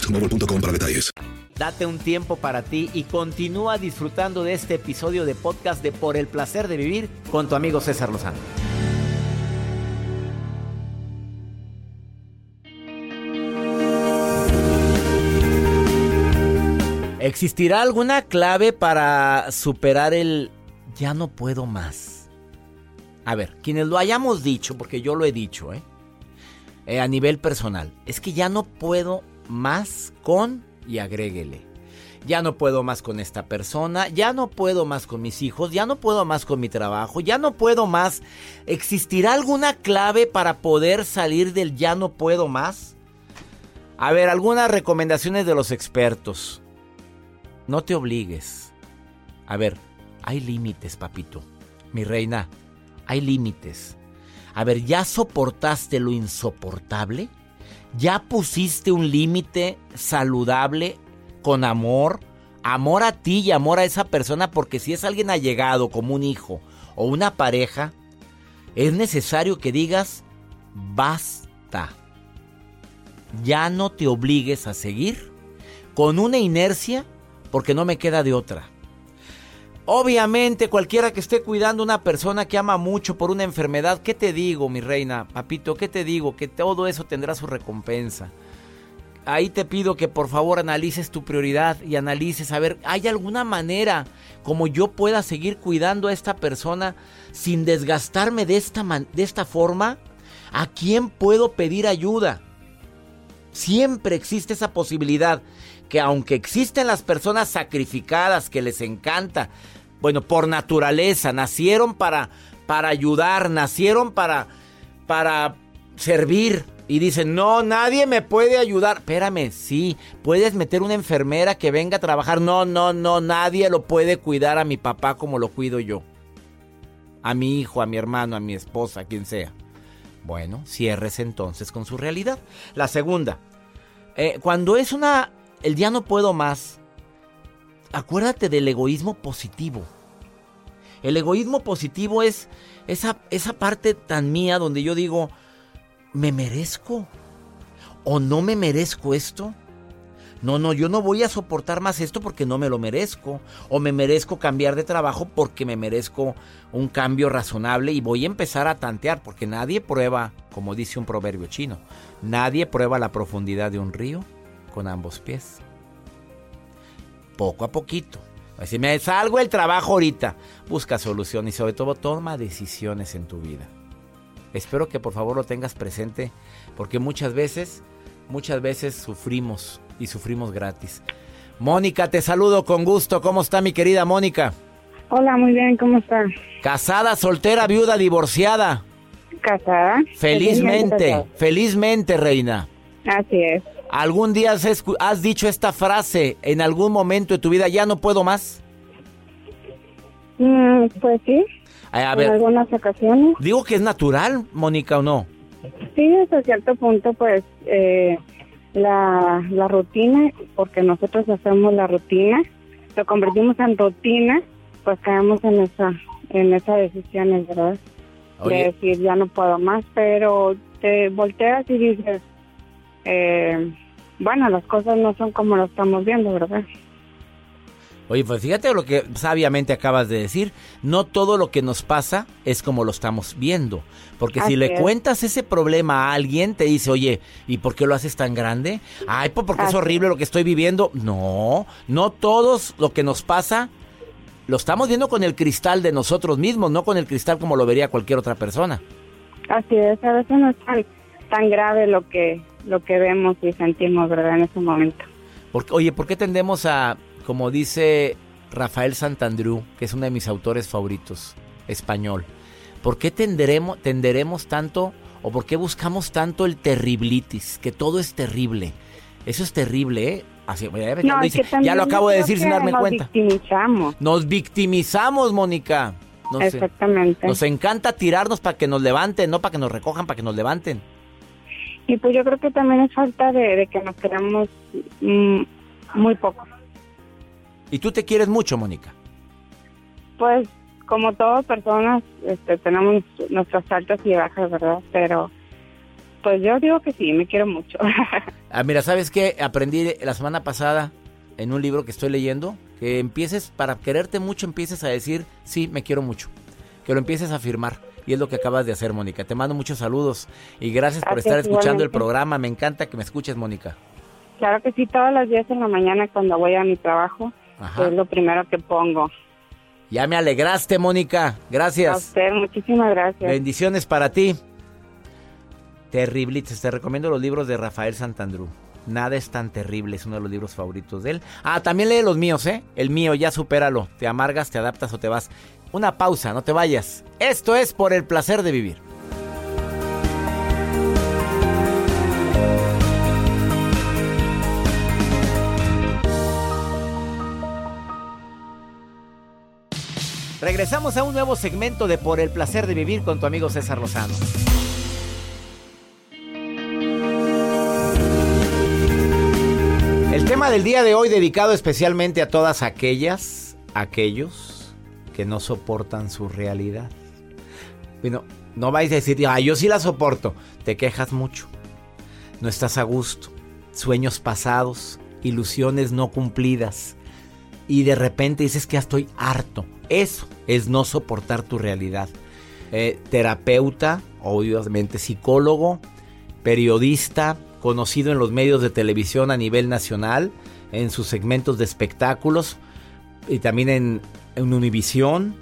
boostmobile.com 0.00 0.60
para 0.60 0.72
detalles. 0.72 1.10
Date 1.56 1.84
un 1.84 1.98
tiempo 1.98 2.36
para 2.36 2.62
ti 2.62 2.88
y 2.94 3.02
continúa 3.04 3.76
disfrutando 3.76 4.44
de 4.44 4.54
este 4.54 4.74
episodio 4.74 5.26
de 5.26 5.34
podcast 5.34 5.82
de 5.82 5.92
Por 5.92 6.16
el 6.16 6.26
placer 6.26 6.68
de 6.68 6.78
vivir 6.78 7.10
con 7.30 7.48
tu 7.48 7.54
amigo 7.54 7.80
César 7.80 8.10
Lozano. 8.10 8.38
¿Existirá 17.18 17.82
alguna 17.82 18.22
clave 18.22 18.72
para 18.72 19.52
superar 19.52 20.14
el 20.14 20.50
ya 20.96 21.12
no 21.12 21.28
puedo 21.28 21.66
más? 21.66 22.30
A 23.26 23.34
ver, 23.34 23.58
quienes 23.62 23.86
lo 23.86 23.98
hayamos 23.98 24.42
dicho, 24.42 24.78
porque 24.78 25.02
yo 25.02 25.14
lo 25.14 25.26
he 25.26 25.32
dicho, 25.32 25.74
¿eh? 25.74 25.82
Eh, 26.86 26.98
a 26.98 27.06
nivel 27.06 27.38
personal, 27.38 27.92
es 28.06 28.22
que 28.22 28.32
ya 28.32 28.48
no 28.48 28.64
puedo 28.64 29.22
más 29.50 30.12
con 30.22 30.64
y 30.86 30.98
agréguele. 30.98 31.66
Ya 32.26 32.42
no 32.42 32.58
puedo 32.58 32.82
más 32.82 33.02
con 33.02 33.18
esta 33.18 33.46
persona, 33.46 34.08
ya 34.08 34.32
no 34.32 34.50
puedo 34.50 34.84
más 34.84 35.06
con 35.06 35.22
mis 35.22 35.40
hijos, 35.42 35.72
ya 35.72 35.86
no 35.86 35.96
puedo 35.96 36.24
más 36.24 36.44
con 36.44 36.60
mi 36.60 36.68
trabajo, 36.68 37.20
ya 37.20 37.38
no 37.38 37.52
puedo 37.52 37.86
más. 37.86 38.22
¿Existirá 38.66 39.32
alguna 39.32 39.74
clave 39.74 40.26
para 40.26 40.58
poder 40.58 41.04
salir 41.04 41.54
del 41.54 41.76
ya 41.76 41.94
no 41.94 42.12
puedo 42.12 42.46
más? 42.46 42.94
A 43.96 44.12
ver, 44.12 44.28
algunas 44.28 44.70
recomendaciones 44.70 45.46
de 45.46 45.54
los 45.54 45.70
expertos. 45.70 46.60
No 47.66 47.82
te 47.82 47.94
obligues. 47.94 48.72
A 49.46 49.56
ver, 49.56 49.76
hay 50.22 50.40
límites, 50.40 50.96
papito. 50.96 51.42
Mi 51.92 52.04
reina, 52.04 52.48
hay 53.06 53.20
límites. 53.20 53.96
A 54.54 54.64
ver, 54.64 54.84
¿ya 54.84 55.04
soportaste 55.04 56.00
lo 56.00 56.12
insoportable? 56.12 57.28
¿Ya 57.96 58.22
pusiste 58.28 58.92
un 58.92 59.10
límite 59.10 59.78
saludable 59.94 60.96
con 61.42 61.64
amor? 61.64 62.20
Amor 62.62 63.02
a 63.02 63.12
ti 63.12 63.40
y 63.40 63.52
amor 63.52 63.78
a 63.78 63.84
esa 63.84 64.04
persona 64.04 64.50
porque 64.50 64.78
si 64.78 64.92
es 64.92 65.04
alguien 65.04 65.30
allegado 65.30 65.88
como 65.88 66.14
un 66.14 66.22
hijo 66.22 66.60
o 66.94 67.06
una 67.06 67.36
pareja, 67.36 67.92
es 68.76 68.92
necesario 68.92 69.58
que 69.58 69.72
digas 69.72 70.24
basta. 70.74 71.90
Ya 73.42 73.70
no 73.70 73.90
te 73.90 74.06
obligues 74.06 74.66
a 74.66 74.74
seguir 74.74 75.32
con 75.94 76.18
una 76.18 76.38
inercia 76.38 77.04
porque 77.50 77.74
no 77.74 77.84
me 77.84 77.98
queda 77.98 78.22
de 78.22 78.34
otra. 78.34 78.68
Obviamente, 79.86 80.68
cualquiera 80.68 81.12
que 81.12 81.20
esté 81.20 81.42
cuidando 81.42 81.82
a 81.82 81.84
una 81.84 82.04
persona 82.04 82.46
que 82.46 82.58
ama 82.58 82.76
mucho 82.76 83.16
por 83.16 83.30
una 83.30 83.44
enfermedad, 83.44 84.02
¿qué 84.02 84.14
te 84.14 84.32
digo, 84.32 84.68
mi 84.68 84.80
reina? 84.80 85.26
Papito, 85.26 85.74
¿qué 85.74 85.88
te 85.88 86.04
digo? 86.04 86.36
Que 86.36 86.48
todo 86.48 86.86
eso 86.86 87.04
tendrá 87.04 87.34
su 87.34 87.46
recompensa. 87.46 88.30
Ahí 89.24 89.50
te 89.50 89.64
pido 89.64 89.96
que 89.96 90.08
por 90.08 90.28
favor 90.28 90.58
analices 90.58 91.10
tu 91.10 91.24
prioridad 91.24 91.80
y 91.82 91.96
analices, 91.96 92.52
a 92.52 92.58
ver, 92.58 92.78
¿hay 92.84 93.06
alguna 93.08 93.44
manera 93.44 94.06
como 94.42 94.66
yo 94.66 94.92
pueda 94.92 95.22
seguir 95.22 95.58
cuidando 95.58 96.08
a 96.08 96.12
esta 96.12 96.36
persona 96.36 96.94
sin 97.32 97.64
desgastarme 97.64 98.46
de 98.46 98.56
esta, 98.56 98.84
de 99.12 99.22
esta 99.22 99.44
forma? 99.44 99.98
¿A 100.52 100.66
quién 100.66 101.10
puedo 101.10 101.52
pedir 101.52 101.86
ayuda? 101.86 102.40
Siempre 103.52 104.16
existe 104.16 104.52
esa 104.52 104.72
posibilidad 104.72 105.42
que 105.90 106.00
aunque 106.00 106.34
existen 106.34 106.86
las 106.86 107.02
personas 107.02 107.50
sacrificadas 107.50 108.48
que 108.48 108.62
les 108.62 108.80
encanta, 108.80 109.50
bueno, 110.00 110.22
por 110.22 110.48
naturaleza, 110.48 111.34
nacieron 111.34 111.92
para, 111.92 112.30
para 112.66 112.88
ayudar, 112.88 113.50
nacieron 113.50 114.12
para, 114.12 114.46
para 115.06 115.56
servir, 115.96 116.64
y 116.90 116.98
dicen, 116.98 117.36
no, 117.36 117.62
nadie 117.62 118.04
me 118.08 118.20
puede 118.20 118.58
ayudar. 118.58 118.96
Espérame, 118.96 119.52
sí, 119.52 119.96
puedes 120.24 120.54
meter 120.54 120.82
una 120.82 120.94
enfermera 120.94 121.54
que 121.54 121.70
venga 121.70 121.98
a 121.98 122.00
trabajar. 122.00 122.40
No, 122.40 122.64
no, 122.64 122.92
no, 122.92 123.20
nadie 123.20 123.70
lo 123.70 123.84
puede 123.84 124.16
cuidar 124.16 124.58
a 124.58 124.64
mi 124.64 124.76
papá 124.76 125.14
como 125.16 125.38
lo 125.38 125.50
cuido 125.50 125.78
yo. 125.78 126.02
A 127.22 127.32
mi 127.32 127.60
hijo, 127.60 127.80
a 127.80 127.86
mi 127.86 127.96
hermano, 127.96 128.34
a 128.34 128.40
mi 128.40 128.54
esposa, 128.54 129.02
a 129.02 129.04
quien 129.04 129.24
sea. 129.24 129.52
Bueno, 130.24 130.62
cierres 130.66 131.20
entonces 131.20 131.70
con 131.70 131.86
su 131.86 131.96
realidad. 131.96 132.40
La 132.74 132.88
segunda, 132.88 133.38
eh, 134.16 134.40
cuando 134.42 134.76
es 134.76 134.92
una, 134.92 135.30
el 135.62 135.74
día 135.74 135.90
no 135.90 136.02
puedo 136.02 136.32
más, 136.32 136.78
acuérdate 137.92 138.48
del 138.48 138.68
egoísmo 138.68 139.14
positivo. 139.14 139.82
El 141.02 141.16
egoísmo 141.16 141.60
positivo 141.60 142.22
es 142.22 142.48
esa, 142.86 143.16
esa 143.30 143.52
parte 143.52 143.94
tan 143.94 144.32
mía 144.32 144.58
donde 144.58 144.82
yo 144.82 144.94
digo, 144.94 145.30
¿me 146.12 146.32
merezco? 146.32 147.06
¿O 148.04 148.20
no 148.20 148.42
me 148.42 148.56
merezco 148.56 149.14
esto? 149.14 149.54
No, 150.42 150.58
no, 150.58 150.72
yo 150.72 150.88
no 150.88 151.02
voy 151.02 151.22
a 151.22 151.28
soportar 151.28 151.82
más 151.82 152.00
esto 152.00 152.22
porque 152.22 152.46
no 152.46 152.56
me 152.56 152.70
lo 152.70 152.78
merezco. 152.78 153.40
O 153.68 153.78
me 153.78 153.92
merezco 153.92 154.38
cambiar 154.38 154.74
de 154.74 154.84
trabajo 154.84 155.26
porque 155.26 155.66
me 155.66 155.76
merezco 155.76 156.34
un 156.72 156.88
cambio 156.88 157.28
razonable 157.28 157.92
y 157.92 158.00
voy 158.00 158.24
a 158.24 158.26
empezar 158.26 158.66
a 158.66 158.78
tantear 158.78 159.22
porque 159.22 159.46
nadie 159.46 159.82
prueba, 159.82 160.32
como 160.52 160.74
dice 160.74 160.98
un 160.98 161.04
proverbio 161.04 161.46
chino, 161.46 161.78
nadie 162.22 162.64
prueba 162.64 162.98
la 162.98 163.12
profundidad 163.12 163.70
de 163.70 163.78
un 163.78 163.92
río 163.92 164.24
con 164.70 164.88
ambos 164.88 165.20
pies. 165.20 165.60
Poco 167.36 167.64
a 167.64 167.72
poquito. 167.72 168.18
Si 168.64 168.78
me 168.78 168.98
salgo 168.98 169.38
del 169.38 169.48
trabajo 169.48 169.92
ahorita, 169.92 170.36
busca 170.68 170.98
solución 170.98 171.48
y 171.48 171.52
sobre 171.52 171.72
todo 171.72 171.94
toma 171.94 172.36
decisiones 172.36 173.14
en 173.14 173.26
tu 173.26 173.40
vida. 173.40 173.66
Espero 174.52 174.88
que 174.88 175.00
por 175.00 175.12
favor 175.12 175.36
lo 175.36 175.44
tengas 175.44 175.74
presente 175.74 176.30
porque 176.76 176.98
muchas 176.98 177.32
veces, 177.32 177.82
muchas 178.28 178.60
veces 178.60 178.94
sufrimos 178.94 179.80
y 179.98 180.08
sufrimos 180.08 180.52
gratis. 180.52 181.02
Mónica, 181.58 182.10
te 182.10 182.20
saludo 182.20 182.64
con 182.64 182.84
gusto. 182.84 183.20
¿Cómo 183.20 183.40
está 183.40 183.60
mi 183.60 183.72
querida 183.72 184.04
Mónica? 184.04 184.52
Hola, 185.10 185.36
muy 185.36 185.52
bien, 185.52 185.76
¿cómo 185.76 185.98
está? 185.98 186.24
Casada, 186.62 187.16
soltera, 187.16 187.66
viuda, 187.66 187.96
divorciada. 187.96 188.84
Casada. 189.40 190.02
Felizmente, 190.16 191.24
felizmente, 191.36 192.16
reina. 192.16 192.68
Así 193.06 193.42
es. 193.42 193.62
¿Algún 193.90 194.32
día 194.32 194.52
has, 194.52 194.84
has, 194.98 195.22
dicho 195.22 195.48
esta 195.48 195.72
frase 195.72 196.36
en 196.42 196.60
algún 196.60 196.92
momento 196.92 197.34
de 197.34 197.38
tu 197.38 197.50
vida, 197.50 197.68
ya 197.68 197.86
no 197.86 197.96
puedo 197.96 198.22
más? 198.22 198.62
Mm, 200.38 200.86
pues 201.00 201.20
sí. 201.26 201.44
Eh, 201.92 202.02
en 202.02 202.30
algunas 202.30 202.72
ocasiones. 202.72 203.34
digo 203.40 203.64
que 203.64 203.74
es 203.74 203.80
natural, 203.80 204.44
Mónica, 204.52 204.98
¿o 204.98 205.02
no? 205.02 205.26
Sí, 205.96 206.14
hasta 206.16 206.42
cierto 206.42 206.74
punto, 206.76 207.12
pues 207.14 207.42
eh, 207.66 208.16
la, 208.74 209.44
la 209.50 209.68
rutina, 209.68 210.30
porque 210.54 210.82
nosotros 210.82 211.28
hacemos 211.28 211.74
la 211.74 211.88
rutina, 211.88 212.42
lo 212.96 213.04
convertimos 213.04 213.58
en 213.58 213.76
rutina, 213.76 214.40
pues 214.84 214.98
caemos 215.00 215.42
en 215.42 215.60
esa, 215.60 215.92
en 216.30 216.54
esa 216.54 216.76
decisión, 216.76 217.46
¿verdad? 217.48 217.76
Oye. 218.40 218.56
De 218.56 218.64
decir, 218.64 219.00
ya 219.00 219.16
no 219.16 219.26
puedo 219.26 219.58
más, 219.58 219.84
pero 219.94 220.54
te 220.80 221.08
volteas 221.08 221.68
y 221.68 221.76
dices, 221.76 222.22
eh, 223.04 223.72
bueno, 224.18 224.48
las 224.48 224.64
cosas 224.64 224.96
no 224.96 225.14
son 225.14 225.32
como 225.32 225.56
lo 225.56 225.64
estamos 225.64 226.04
viendo, 226.04 226.32
¿verdad? 226.32 226.62
Oye, 228.08 228.24
pues 228.24 228.42
fíjate 228.42 228.74
lo 228.74 228.84
que 228.84 229.04
sabiamente 229.14 229.72
acabas 229.72 230.08
de 230.08 230.18
decir. 230.18 230.52
No 230.82 231.04
todo 231.04 231.38
lo 231.38 231.52
que 231.52 231.62
nos 231.62 231.82
pasa 231.82 232.26
es 232.44 232.60
como 232.60 232.82
lo 232.84 232.90
estamos 232.90 233.36
viendo. 233.38 233.82
Porque 234.18 234.40
si 234.40 234.56
le 234.56 234.74
es. 234.74 234.80
cuentas 234.80 235.22
ese 235.22 235.44
problema 235.44 236.08
a 236.08 236.14
alguien, 236.14 236.56
te 236.56 236.64
dice, 236.64 236.90
oye, 236.90 237.20
¿y 237.46 237.58
por 237.58 237.76
qué 237.76 237.86
lo 237.86 237.94
haces 237.94 238.16
tan 238.16 238.34
grande? 238.34 238.80
Ay, 239.06 239.28
pues 239.28 239.46
porque 239.46 239.62
es 239.62 239.74
horrible 239.74 240.08
lo 240.08 240.16
que 240.16 240.24
estoy 240.24 240.42
viviendo. 240.42 240.90
No, 240.92 241.66
no 241.86 242.10
todos 242.10 242.74
lo 242.78 242.92
que 242.92 243.04
nos 243.04 243.22
pasa 243.22 243.68
lo 244.48 244.56
estamos 244.56 244.88
viendo 244.88 245.08
con 245.08 245.22
el 245.22 245.36
cristal 245.36 245.80
de 245.80 245.92
nosotros 245.92 246.36
mismos, 246.36 246.72
no 246.72 246.82
con 246.82 246.96
el 246.96 247.06
cristal 247.06 247.38
como 247.38 247.54
lo 247.54 247.64
vería 247.64 247.86
cualquier 247.86 248.18
otra 248.18 248.34
persona. 248.34 248.80
Así 249.48 249.76
es, 249.76 250.02
a 250.02 250.12
veces 250.12 250.36
no 250.36 250.50
es 250.50 250.56
tan, 250.64 250.84
tan 251.30 251.48
grave 251.48 251.86
lo 251.86 252.08
que, 252.08 252.42
lo 252.66 252.82
que 252.84 252.98
vemos 252.98 253.36
y 253.42 253.52
sentimos, 253.52 254.08
¿verdad? 254.08 254.36
En 254.36 254.44
ese 254.44 254.60
momento. 254.60 255.04
Porque, 255.52 255.72
oye, 255.72 255.92
¿por 255.92 256.06
qué 256.06 256.16
tendemos 256.16 256.66
a, 256.66 256.96
como 257.26 257.50
dice 257.50 258.16
Rafael 258.52 258.94
Santandrú, 258.94 259.62
que 259.78 259.84
es 259.84 259.94
uno 259.94 260.04
de 260.04 260.10
mis 260.10 260.28
autores 260.28 260.68
favoritos, 260.68 261.34
español, 261.68 262.24
¿por 262.82 262.98
qué 262.98 263.10
tenderemos, 263.10 263.78
tenderemos 263.78 264.46
tanto 264.46 264.92
o 265.22 265.30
por 265.30 265.44
qué 265.44 265.56
buscamos 265.56 266.12
tanto 266.12 266.46
el 266.46 266.56
terriblitis, 266.56 267.58
que 267.58 267.72
todo 267.72 267.98
es 267.98 268.14
terrible? 268.14 268.72
Eso 269.26 269.42
es 269.42 269.52
terrible, 269.52 270.08
¿eh? 270.08 270.24
Así, 270.46 270.68
ya, 270.72 270.96
ya 271.00 271.04
No, 271.04 271.20
lo 271.20 271.62
ya 271.62 271.82
acabo 271.82 272.08
de 272.08 272.16
decir 272.16 272.38
sin 272.38 272.50
darme 272.50 272.72
nos 272.72 272.80
cuenta. 272.80 273.08
victimizamos. 273.12 273.94
Nos 274.00 274.26
victimizamos, 274.26 275.32
Mónica. 275.32 275.94
Nos, 276.32 276.42
Exactamente. 276.42 277.26
nos 277.26 277.42
encanta 277.42 277.92
tirarnos 277.92 278.40
para 278.40 278.56
que 278.56 278.66
nos 278.66 278.82
levanten, 278.82 279.30
no 279.30 279.40
para 279.40 279.52
que 279.52 279.58
nos 279.58 279.70
recojan, 279.70 280.06
para 280.06 280.16
que 280.16 280.22
nos 280.22 280.34
levanten. 280.34 280.80
Y 281.90 281.96
pues 281.96 282.14
yo 282.14 282.22
creo 282.22 282.38
que 282.38 282.52
también 282.52 282.82
es 282.82 282.94
falta 282.94 283.32
de, 283.32 283.56
de 283.56 283.66
que 283.66 283.80
nos 283.80 283.96
queramos 283.96 284.48
mm, 285.00 285.42
muy 285.94 286.14
poco. 286.14 286.46
Y 287.72 287.80
tú 287.80 287.90
te 287.90 288.04
quieres 288.04 288.28
mucho, 288.28 288.56
Mónica. 288.56 288.94
Pues 290.16 290.48
como 290.86 291.12
todas 291.14 291.44
personas 291.44 292.04
este, 292.24 292.58
tenemos 292.58 293.02
nuestras 293.28 293.64
altas 293.72 293.98
y 294.04 294.14
bajas, 294.14 294.52
¿verdad? 294.52 294.78
Pero 294.92 295.32
pues 296.22 296.40
yo 296.42 296.60
digo 296.60 296.78
que 296.78 296.92
sí, 296.92 297.12
me 297.12 297.26
quiero 297.26 297.46
mucho. 297.46 297.78
Ah, 298.52 298.64
mira, 298.64 298.82
¿sabes 298.82 299.12
qué? 299.12 299.36
Aprendí 299.40 299.92
la 300.02 300.12
semana 300.12 300.42
pasada 300.42 300.90
en 301.36 301.52
un 301.52 301.62
libro 301.62 301.84
que 301.84 301.92
estoy 301.92 302.10
leyendo 302.10 302.56
que 302.80 302.98
empieces, 302.98 303.52
para 303.54 303.76
quererte 303.76 304.18
mucho, 304.18 304.44
empieces 304.44 304.82
a 304.82 304.88
decir, 304.88 305.24
sí, 305.44 305.68
me 305.68 305.84
quiero 305.84 306.02
mucho. 306.02 306.28
Que 306.84 306.92
lo 306.92 306.98
empieces 306.98 307.30
a 307.30 307.36
afirmar. 307.36 307.76
Y 308.06 308.12
es 308.12 308.18
lo 308.18 308.28
que 308.28 308.36
acabas 308.36 308.66
de 308.66 308.72
hacer, 308.72 308.92
Mónica. 308.92 309.24
Te 309.24 309.34
mando 309.34 309.54
muchos 309.54 309.78
saludos 309.78 310.28
y 310.58 310.72
gracias 310.72 311.04
por 311.04 311.18
estar 311.18 311.38
escuchando 311.38 311.82
el 311.84 311.90
programa. 311.90 312.38
Me 312.38 312.48
encanta 312.48 312.86
que 312.86 312.96
me 312.96 313.02
escuches, 313.02 313.36
Mónica. 313.36 313.76
claro 314.38 314.62
que 314.62 314.72
sí, 314.72 314.86
todos 314.86 315.12
los 315.12 315.28
días 315.28 315.46
en 315.50 315.60
la 315.60 315.68
mañana 315.68 316.08
cuando 316.08 316.38
voy 316.38 316.54
a 316.54 316.64
mi 316.64 316.76
trabajo 316.76 317.32
Ajá. 317.60 317.86
es 317.88 317.92
lo 317.92 318.04
primero 318.06 318.48
que 318.48 318.58
pongo. 318.58 319.10
Ya 319.90 320.06
me 320.06 320.16
alegraste, 320.16 320.78
Mónica. 320.78 321.26
A 321.28 321.34
Gracias. 321.50 321.96
usted, 321.98 322.32
muchísimas 322.32 322.90
gracias. 322.90 323.28
Bendiciones 323.30 323.86
para 323.86 324.10
ti. 324.10 324.36
Terriblites. 325.90 326.60
Te 326.60 326.70
recomiendo 326.70 327.10
los 327.10 327.20
libros 327.20 327.48
de 327.48 327.56
Rafael 327.56 327.94
Santandrú. 327.94 328.48
Nada 328.86 329.16
es 329.16 329.30
tan 329.30 329.50
terrible, 329.50 329.96
es 329.96 330.06
uno 330.06 330.16
de 330.16 330.22
los 330.22 330.30
libros 330.30 330.54
favoritos 330.54 331.02
de 331.02 331.10
él. 331.12 331.22
Ah, 331.42 331.60
también 331.60 331.88
lee 331.90 332.02
los 332.02 332.16
míos, 332.16 332.46
¿eh? 332.46 332.62
El 332.76 332.90
mío, 332.90 333.14
ya 333.14 333.30
supéralo. 333.30 333.88
Te 333.98 334.06
amargas, 334.06 334.50
te 334.50 334.58
adaptas 334.58 334.92
o 334.94 334.98
te 334.98 335.08
vas. 335.08 335.30
Una 335.72 335.96
pausa, 335.96 336.32
no 336.32 336.42
te 336.42 336.50
vayas. 336.50 337.04
Esto 337.20 337.54
es 337.54 337.72
por 337.72 337.92
el 337.92 338.04
placer 338.04 338.42
de 338.42 338.50
vivir. 338.50 338.76
Regresamos 350.40 350.96
a 350.96 351.04
un 351.04 351.12
nuevo 351.12 351.36
segmento 351.36 351.86
de 351.86 351.98
Por 351.98 352.18
el 352.18 352.30
placer 352.30 352.66
de 352.66 352.74
vivir 352.74 353.02
con 353.02 353.20
tu 353.20 353.26
amigo 353.26 353.48
César 353.50 353.78
Lozano. 353.78 354.14
El 360.12 360.24
tema 360.24 360.50
del 360.50 360.64
día 360.64 360.82
de 360.82 360.94
hoy 360.94 361.08
dedicado 361.08 361.52
especialmente 361.52 362.22
a 362.22 362.28
todas 362.28 362.62
aquellas, 362.62 363.56
aquellos 363.74 364.59
que 365.20 365.26
no 365.26 365.38
soportan 365.38 366.08
su 366.10 366.30
realidad. 366.30 366.88
Bueno, 368.00 368.24
no 368.56 368.72
vais 368.72 368.90
a 368.90 368.94
decir, 368.94 369.26
ah, 369.26 369.38
yo 369.38 369.54
sí 369.54 369.68
la 369.68 369.78
soporto. 369.78 370.34
Te 370.64 370.78
quejas 370.78 371.12
mucho. 371.12 371.46
No 372.40 372.48
estás 372.48 372.78
a 372.78 372.84
gusto. 372.84 373.28
Sueños 373.72 374.18
pasados, 374.18 374.98
ilusiones 375.22 375.92
no 375.92 376.08
cumplidas. 376.08 376.96
Y 377.68 377.82
de 377.82 377.96
repente 377.96 378.44
dices 378.44 378.66
que 378.66 378.76
ya 378.76 378.78
estoy 378.78 379.08
harto. 379.18 379.66
Eso 379.90 380.26
es 380.46 380.68
no 380.68 380.86
soportar 380.86 381.42
tu 381.42 381.58
realidad. 381.58 382.08
Eh, 382.72 382.98
terapeuta, 383.10 384.00
obviamente 384.22 384.98
psicólogo, 384.98 385.80
periodista, 386.42 387.36
conocido 387.60 388.10
en 388.10 388.18
los 388.18 388.32
medios 388.32 388.62
de 388.62 388.70
televisión 388.70 389.30
a 389.30 389.36
nivel 389.36 389.68
nacional, 389.68 390.32
en 390.72 390.88
sus 390.88 391.08
segmentos 391.08 391.58
de 391.58 391.64
espectáculos 391.64 392.56
y 393.28 393.40
también 393.40 393.68
en, 393.68 394.00
en 394.36 394.52
Univisión. 394.52 395.34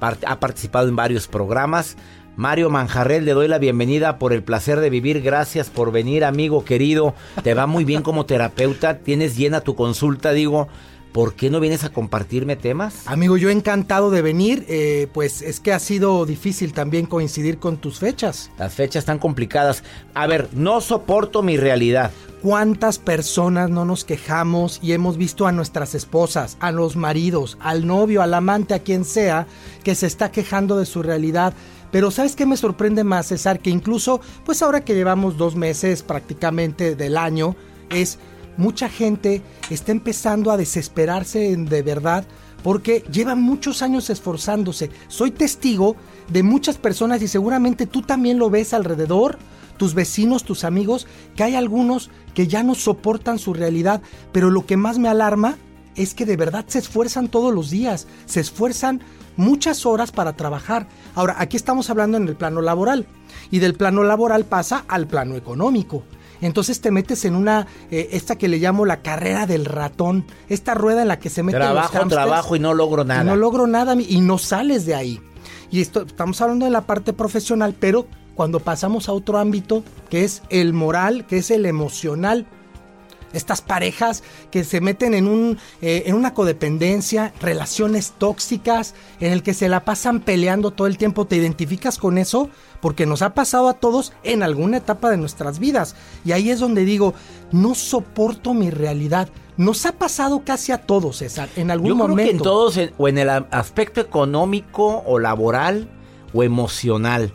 Ha 0.00 0.40
participado 0.40 0.88
en 0.88 0.96
varios 0.96 1.28
programas. 1.28 1.96
Mario 2.36 2.68
Manjarrel, 2.68 3.24
le 3.24 3.32
doy 3.32 3.48
la 3.48 3.58
bienvenida 3.58 4.18
por 4.18 4.32
el 4.32 4.42
placer 4.42 4.80
de 4.80 4.90
vivir. 4.90 5.22
Gracias 5.22 5.70
por 5.70 5.92
venir, 5.92 6.24
amigo 6.24 6.64
querido. 6.64 7.14
Te 7.42 7.54
va 7.54 7.66
muy 7.66 7.84
bien 7.84 8.02
como 8.02 8.26
terapeuta. 8.26 8.98
Tienes 8.98 9.36
llena 9.36 9.60
tu 9.60 9.74
consulta, 9.76 10.32
digo. 10.32 10.68
¿Por 11.14 11.34
qué 11.34 11.48
no 11.48 11.60
vienes 11.60 11.84
a 11.84 11.90
compartirme 11.90 12.56
temas? 12.56 13.06
Amigo, 13.06 13.36
yo 13.36 13.48
encantado 13.48 14.10
de 14.10 14.20
venir, 14.20 14.66
eh, 14.68 15.06
pues 15.14 15.42
es 15.42 15.60
que 15.60 15.72
ha 15.72 15.78
sido 15.78 16.26
difícil 16.26 16.72
también 16.72 17.06
coincidir 17.06 17.60
con 17.60 17.76
tus 17.76 18.00
fechas. 18.00 18.50
Las 18.58 18.74
fechas 18.74 19.02
están 19.02 19.20
complicadas. 19.20 19.84
A 20.12 20.26
ver, 20.26 20.48
no 20.54 20.80
soporto 20.80 21.40
mi 21.40 21.56
realidad. 21.56 22.10
¿Cuántas 22.42 22.98
personas 22.98 23.70
no 23.70 23.84
nos 23.84 24.04
quejamos 24.04 24.80
y 24.82 24.90
hemos 24.90 25.16
visto 25.16 25.46
a 25.46 25.52
nuestras 25.52 25.94
esposas, 25.94 26.56
a 26.58 26.72
los 26.72 26.96
maridos, 26.96 27.58
al 27.60 27.86
novio, 27.86 28.20
al 28.20 28.34
amante, 28.34 28.74
a 28.74 28.80
quien 28.80 29.04
sea, 29.04 29.46
que 29.84 29.94
se 29.94 30.08
está 30.08 30.32
quejando 30.32 30.76
de 30.76 30.84
su 30.84 31.00
realidad? 31.00 31.54
Pero 31.92 32.10
¿sabes 32.10 32.34
qué 32.34 32.44
me 32.44 32.56
sorprende 32.56 33.04
más, 33.04 33.26
César? 33.26 33.60
Que 33.60 33.70
incluso, 33.70 34.20
pues 34.44 34.62
ahora 34.62 34.84
que 34.84 34.96
llevamos 34.96 35.36
dos 35.36 35.54
meses 35.54 36.02
prácticamente 36.02 36.96
del 36.96 37.16
año, 37.16 37.54
es 37.88 38.18
mucha 38.56 38.88
gente 38.88 39.42
está 39.70 39.92
empezando 39.92 40.50
a 40.50 40.56
desesperarse 40.56 41.56
de 41.56 41.82
verdad 41.82 42.24
porque 42.62 43.04
llevan 43.12 43.42
muchos 43.42 43.82
años 43.82 44.08
esforzándose. 44.08 44.90
Soy 45.08 45.30
testigo 45.30 45.96
de 46.28 46.42
muchas 46.42 46.78
personas 46.78 47.20
y 47.22 47.28
seguramente 47.28 47.86
tú 47.86 48.02
también 48.02 48.38
lo 48.38 48.48
ves 48.48 48.72
alrededor, 48.72 49.38
tus 49.76 49.92
vecinos, 49.92 50.44
tus 50.44 50.64
amigos, 50.64 51.06
que 51.36 51.44
hay 51.44 51.56
algunos 51.56 52.10
que 52.32 52.46
ya 52.46 52.62
no 52.62 52.74
soportan 52.74 53.38
su 53.38 53.52
realidad, 53.52 54.00
pero 54.32 54.50
lo 54.50 54.64
que 54.64 54.78
más 54.78 54.98
me 54.98 55.08
alarma 55.08 55.58
es 55.94 56.14
que 56.14 56.24
de 56.24 56.36
verdad 56.36 56.64
se 56.66 56.78
esfuerzan 56.78 57.28
todos 57.28 57.54
los 57.54 57.70
días, 57.70 58.06
se 58.24 58.40
esfuerzan 58.40 59.02
muchas 59.36 59.84
horas 59.84 60.10
para 60.10 60.34
trabajar. 60.34 60.88
Ahora, 61.14 61.36
aquí 61.38 61.56
estamos 61.56 61.90
hablando 61.90 62.16
en 62.16 62.26
el 62.28 62.36
plano 62.36 62.62
laboral 62.62 63.06
y 63.50 63.58
del 63.58 63.74
plano 63.74 64.02
laboral 64.04 64.44
pasa 64.44 64.84
al 64.88 65.06
plano 65.06 65.36
económico. 65.36 66.02
Entonces 66.40 66.80
te 66.80 66.90
metes 66.90 67.24
en 67.24 67.34
una, 67.34 67.66
eh, 67.90 68.10
esta 68.12 68.36
que 68.36 68.48
le 68.48 68.58
llamo 68.58 68.84
la 68.84 69.02
carrera 69.02 69.46
del 69.46 69.64
ratón, 69.64 70.26
esta 70.48 70.74
rueda 70.74 71.02
en 71.02 71.08
la 71.08 71.18
que 71.18 71.30
se 71.30 71.42
mete 71.42 71.58
Trabajo, 71.58 72.06
trabajo 72.08 72.56
y 72.56 72.58
no 72.58 72.74
logro 72.74 73.04
nada. 73.04 73.24
no 73.24 73.36
logro 73.36 73.66
nada 73.66 73.94
y 73.98 74.20
no 74.20 74.38
sales 74.38 74.86
de 74.86 74.94
ahí. 74.94 75.20
Y 75.70 75.80
esto, 75.80 76.02
estamos 76.02 76.40
hablando 76.40 76.64
de 76.66 76.70
la 76.70 76.82
parte 76.82 77.12
profesional, 77.12 77.74
pero 77.78 78.06
cuando 78.34 78.60
pasamos 78.60 79.08
a 79.08 79.12
otro 79.12 79.38
ámbito, 79.38 79.84
que 80.10 80.24
es 80.24 80.42
el 80.50 80.72
moral, 80.72 81.26
que 81.26 81.38
es 81.38 81.50
el 81.50 81.66
emocional, 81.66 82.46
estas 83.34 83.60
parejas 83.60 84.22
que 84.50 84.64
se 84.64 84.80
meten 84.80 85.14
en, 85.14 85.28
un, 85.28 85.58
eh, 85.82 86.04
en 86.06 86.14
una 86.14 86.34
codependencia, 86.34 87.32
relaciones 87.40 88.14
tóxicas, 88.18 88.94
en 89.20 89.32
el 89.32 89.42
que 89.42 89.54
se 89.54 89.68
la 89.68 89.84
pasan 89.84 90.20
peleando 90.20 90.70
todo 90.70 90.86
el 90.86 90.98
tiempo, 90.98 91.26
¿te 91.26 91.36
identificas 91.36 91.98
con 91.98 92.18
eso? 92.18 92.50
porque 92.84 93.06
nos 93.06 93.22
ha 93.22 93.32
pasado 93.32 93.70
a 93.70 93.72
todos 93.72 94.12
en 94.24 94.42
alguna 94.42 94.76
etapa 94.76 95.08
de 95.10 95.16
nuestras 95.16 95.58
vidas. 95.58 95.96
Y 96.22 96.32
ahí 96.32 96.50
es 96.50 96.60
donde 96.60 96.84
digo, 96.84 97.14
no 97.50 97.74
soporto 97.74 98.52
mi 98.52 98.68
realidad. 98.68 99.30
Nos 99.56 99.86
ha 99.86 99.92
pasado 99.92 100.42
casi 100.44 100.70
a 100.70 100.82
todos, 100.82 101.16
César, 101.16 101.48
en 101.56 101.70
algún 101.70 101.88
Yo 101.88 101.96
momento. 101.96 102.16
Creo 102.16 102.26
que 102.26 102.36
en 102.36 102.42
todos, 102.42 102.78
o 102.98 103.08
en 103.08 103.16
el 103.16 103.30
aspecto 103.30 104.02
económico 104.02 105.02
o 105.06 105.18
laboral 105.18 105.88
o 106.34 106.42
emocional. 106.42 107.32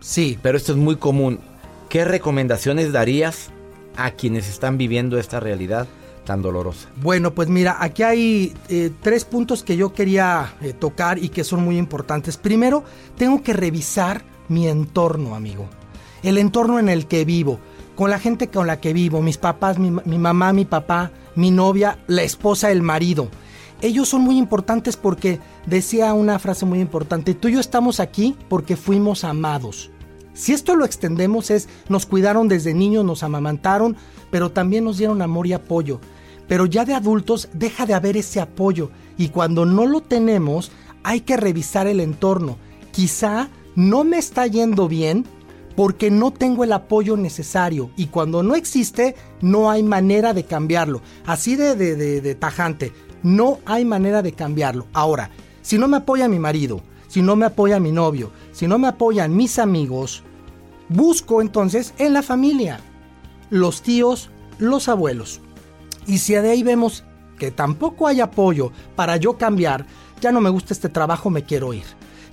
Sí. 0.00 0.38
Pero 0.40 0.56
esto 0.56 0.72
es 0.72 0.78
muy 0.78 0.96
común. 0.96 1.40
¿Qué 1.90 2.06
recomendaciones 2.06 2.90
darías 2.90 3.50
a 3.96 4.12
quienes 4.12 4.48
están 4.48 4.78
viviendo 4.78 5.18
esta 5.18 5.40
realidad? 5.40 5.86
tan 6.26 6.42
dolorosa? 6.42 6.88
Bueno, 7.00 7.32
pues 7.32 7.48
mira, 7.48 7.76
aquí 7.80 8.02
hay 8.02 8.52
eh, 8.68 8.90
tres 9.00 9.24
puntos 9.24 9.62
que 9.62 9.78
yo 9.78 9.94
quería 9.94 10.54
eh, 10.60 10.74
tocar 10.74 11.18
y 11.18 11.30
que 11.30 11.44
son 11.44 11.64
muy 11.64 11.78
importantes. 11.78 12.36
Primero, 12.36 12.84
tengo 13.16 13.42
que 13.42 13.54
revisar 13.54 14.22
mi 14.48 14.68
entorno, 14.68 15.34
amigo. 15.34 15.66
El 16.22 16.36
entorno 16.36 16.78
en 16.78 16.90
el 16.90 17.06
que 17.06 17.24
vivo, 17.24 17.58
con 17.94 18.10
la 18.10 18.18
gente 18.18 18.48
con 18.48 18.66
la 18.66 18.80
que 18.80 18.92
vivo, 18.92 19.22
mis 19.22 19.38
papás, 19.38 19.78
mi, 19.78 19.90
mamá, 19.90 20.52
mi 20.52 20.66
papá, 20.66 21.10
mi 21.34 21.50
novia, 21.50 21.98
la 22.06 22.22
esposa, 22.22 22.70
el 22.70 22.82
marido. 22.82 23.28
Ellos 23.80 24.08
son 24.08 24.22
muy 24.22 24.36
importantes 24.38 24.96
porque 24.96 25.38
decía 25.66 26.12
una 26.14 26.38
frase 26.38 26.66
muy 26.66 26.80
importante, 26.80 27.34
tú 27.34 27.48
y 27.48 27.52
yo 27.52 27.60
estamos 27.60 28.00
aquí 28.00 28.36
porque 28.48 28.76
fuimos 28.76 29.24
amados. 29.24 29.90
Si 30.36 30.52
esto 30.52 30.76
lo 30.76 30.84
extendemos 30.84 31.50
es, 31.50 31.66
nos 31.88 32.04
cuidaron 32.04 32.46
desde 32.46 32.74
niños, 32.74 33.06
nos 33.06 33.22
amamantaron, 33.22 33.96
pero 34.30 34.52
también 34.52 34.84
nos 34.84 34.98
dieron 34.98 35.22
amor 35.22 35.46
y 35.46 35.54
apoyo. 35.54 35.98
Pero 36.46 36.66
ya 36.66 36.84
de 36.84 36.94
adultos 36.94 37.48
deja 37.54 37.86
de 37.86 37.94
haber 37.94 38.18
ese 38.18 38.40
apoyo 38.40 38.90
y 39.16 39.30
cuando 39.30 39.64
no 39.64 39.86
lo 39.86 40.02
tenemos 40.02 40.70
hay 41.02 41.22
que 41.22 41.38
revisar 41.38 41.86
el 41.86 42.00
entorno. 42.00 42.58
Quizá 42.92 43.48
no 43.74 44.04
me 44.04 44.18
está 44.18 44.46
yendo 44.46 44.88
bien 44.88 45.24
porque 45.74 46.10
no 46.10 46.32
tengo 46.32 46.64
el 46.64 46.72
apoyo 46.72 47.16
necesario 47.16 47.90
y 47.96 48.06
cuando 48.06 48.42
no 48.42 48.56
existe 48.56 49.16
no 49.40 49.70
hay 49.70 49.82
manera 49.82 50.34
de 50.34 50.44
cambiarlo. 50.44 51.00
Así 51.24 51.56
de, 51.56 51.76
de, 51.76 52.34
tajante, 52.34 52.92
no 53.22 53.58
hay 53.64 53.86
manera 53.86 54.20
de 54.20 54.32
cambiarlo. 54.32 54.86
Ahora, 54.92 55.30
si 55.62 55.78
no 55.78 55.88
me 55.88 55.96
apoya 55.96 56.28
mi 56.28 56.38
marido, 56.38 56.82
si 57.08 57.22
no 57.22 57.36
me 57.36 57.46
apoya 57.46 57.80
mi 57.80 57.92
novio, 57.92 58.32
si 58.56 58.66
no 58.66 58.78
me 58.78 58.88
apoyan 58.88 59.36
mis 59.36 59.58
amigos, 59.58 60.22
busco 60.88 61.42
entonces 61.42 61.92
en 61.98 62.14
la 62.14 62.22
familia, 62.22 62.80
los 63.50 63.82
tíos, 63.82 64.30
los 64.58 64.88
abuelos. 64.88 65.42
Y 66.06 66.16
si 66.16 66.32
de 66.32 66.48
ahí 66.48 66.62
vemos 66.62 67.04
que 67.38 67.50
tampoco 67.50 68.06
hay 68.06 68.22
apoyo 68.22 68.72
para 68.94 69.18
yo 69.18 69.36
cambiar, 69.36 69.84
ya 70.22 70.32
no 70.32 70.40
me 70.40 70.48
gusta 70.48 70.72
este 70.72 70.88
trabajo, 70.88 71.28
me 71.28 71.44
quiero 71.44 71.74
ir 71.74 71.84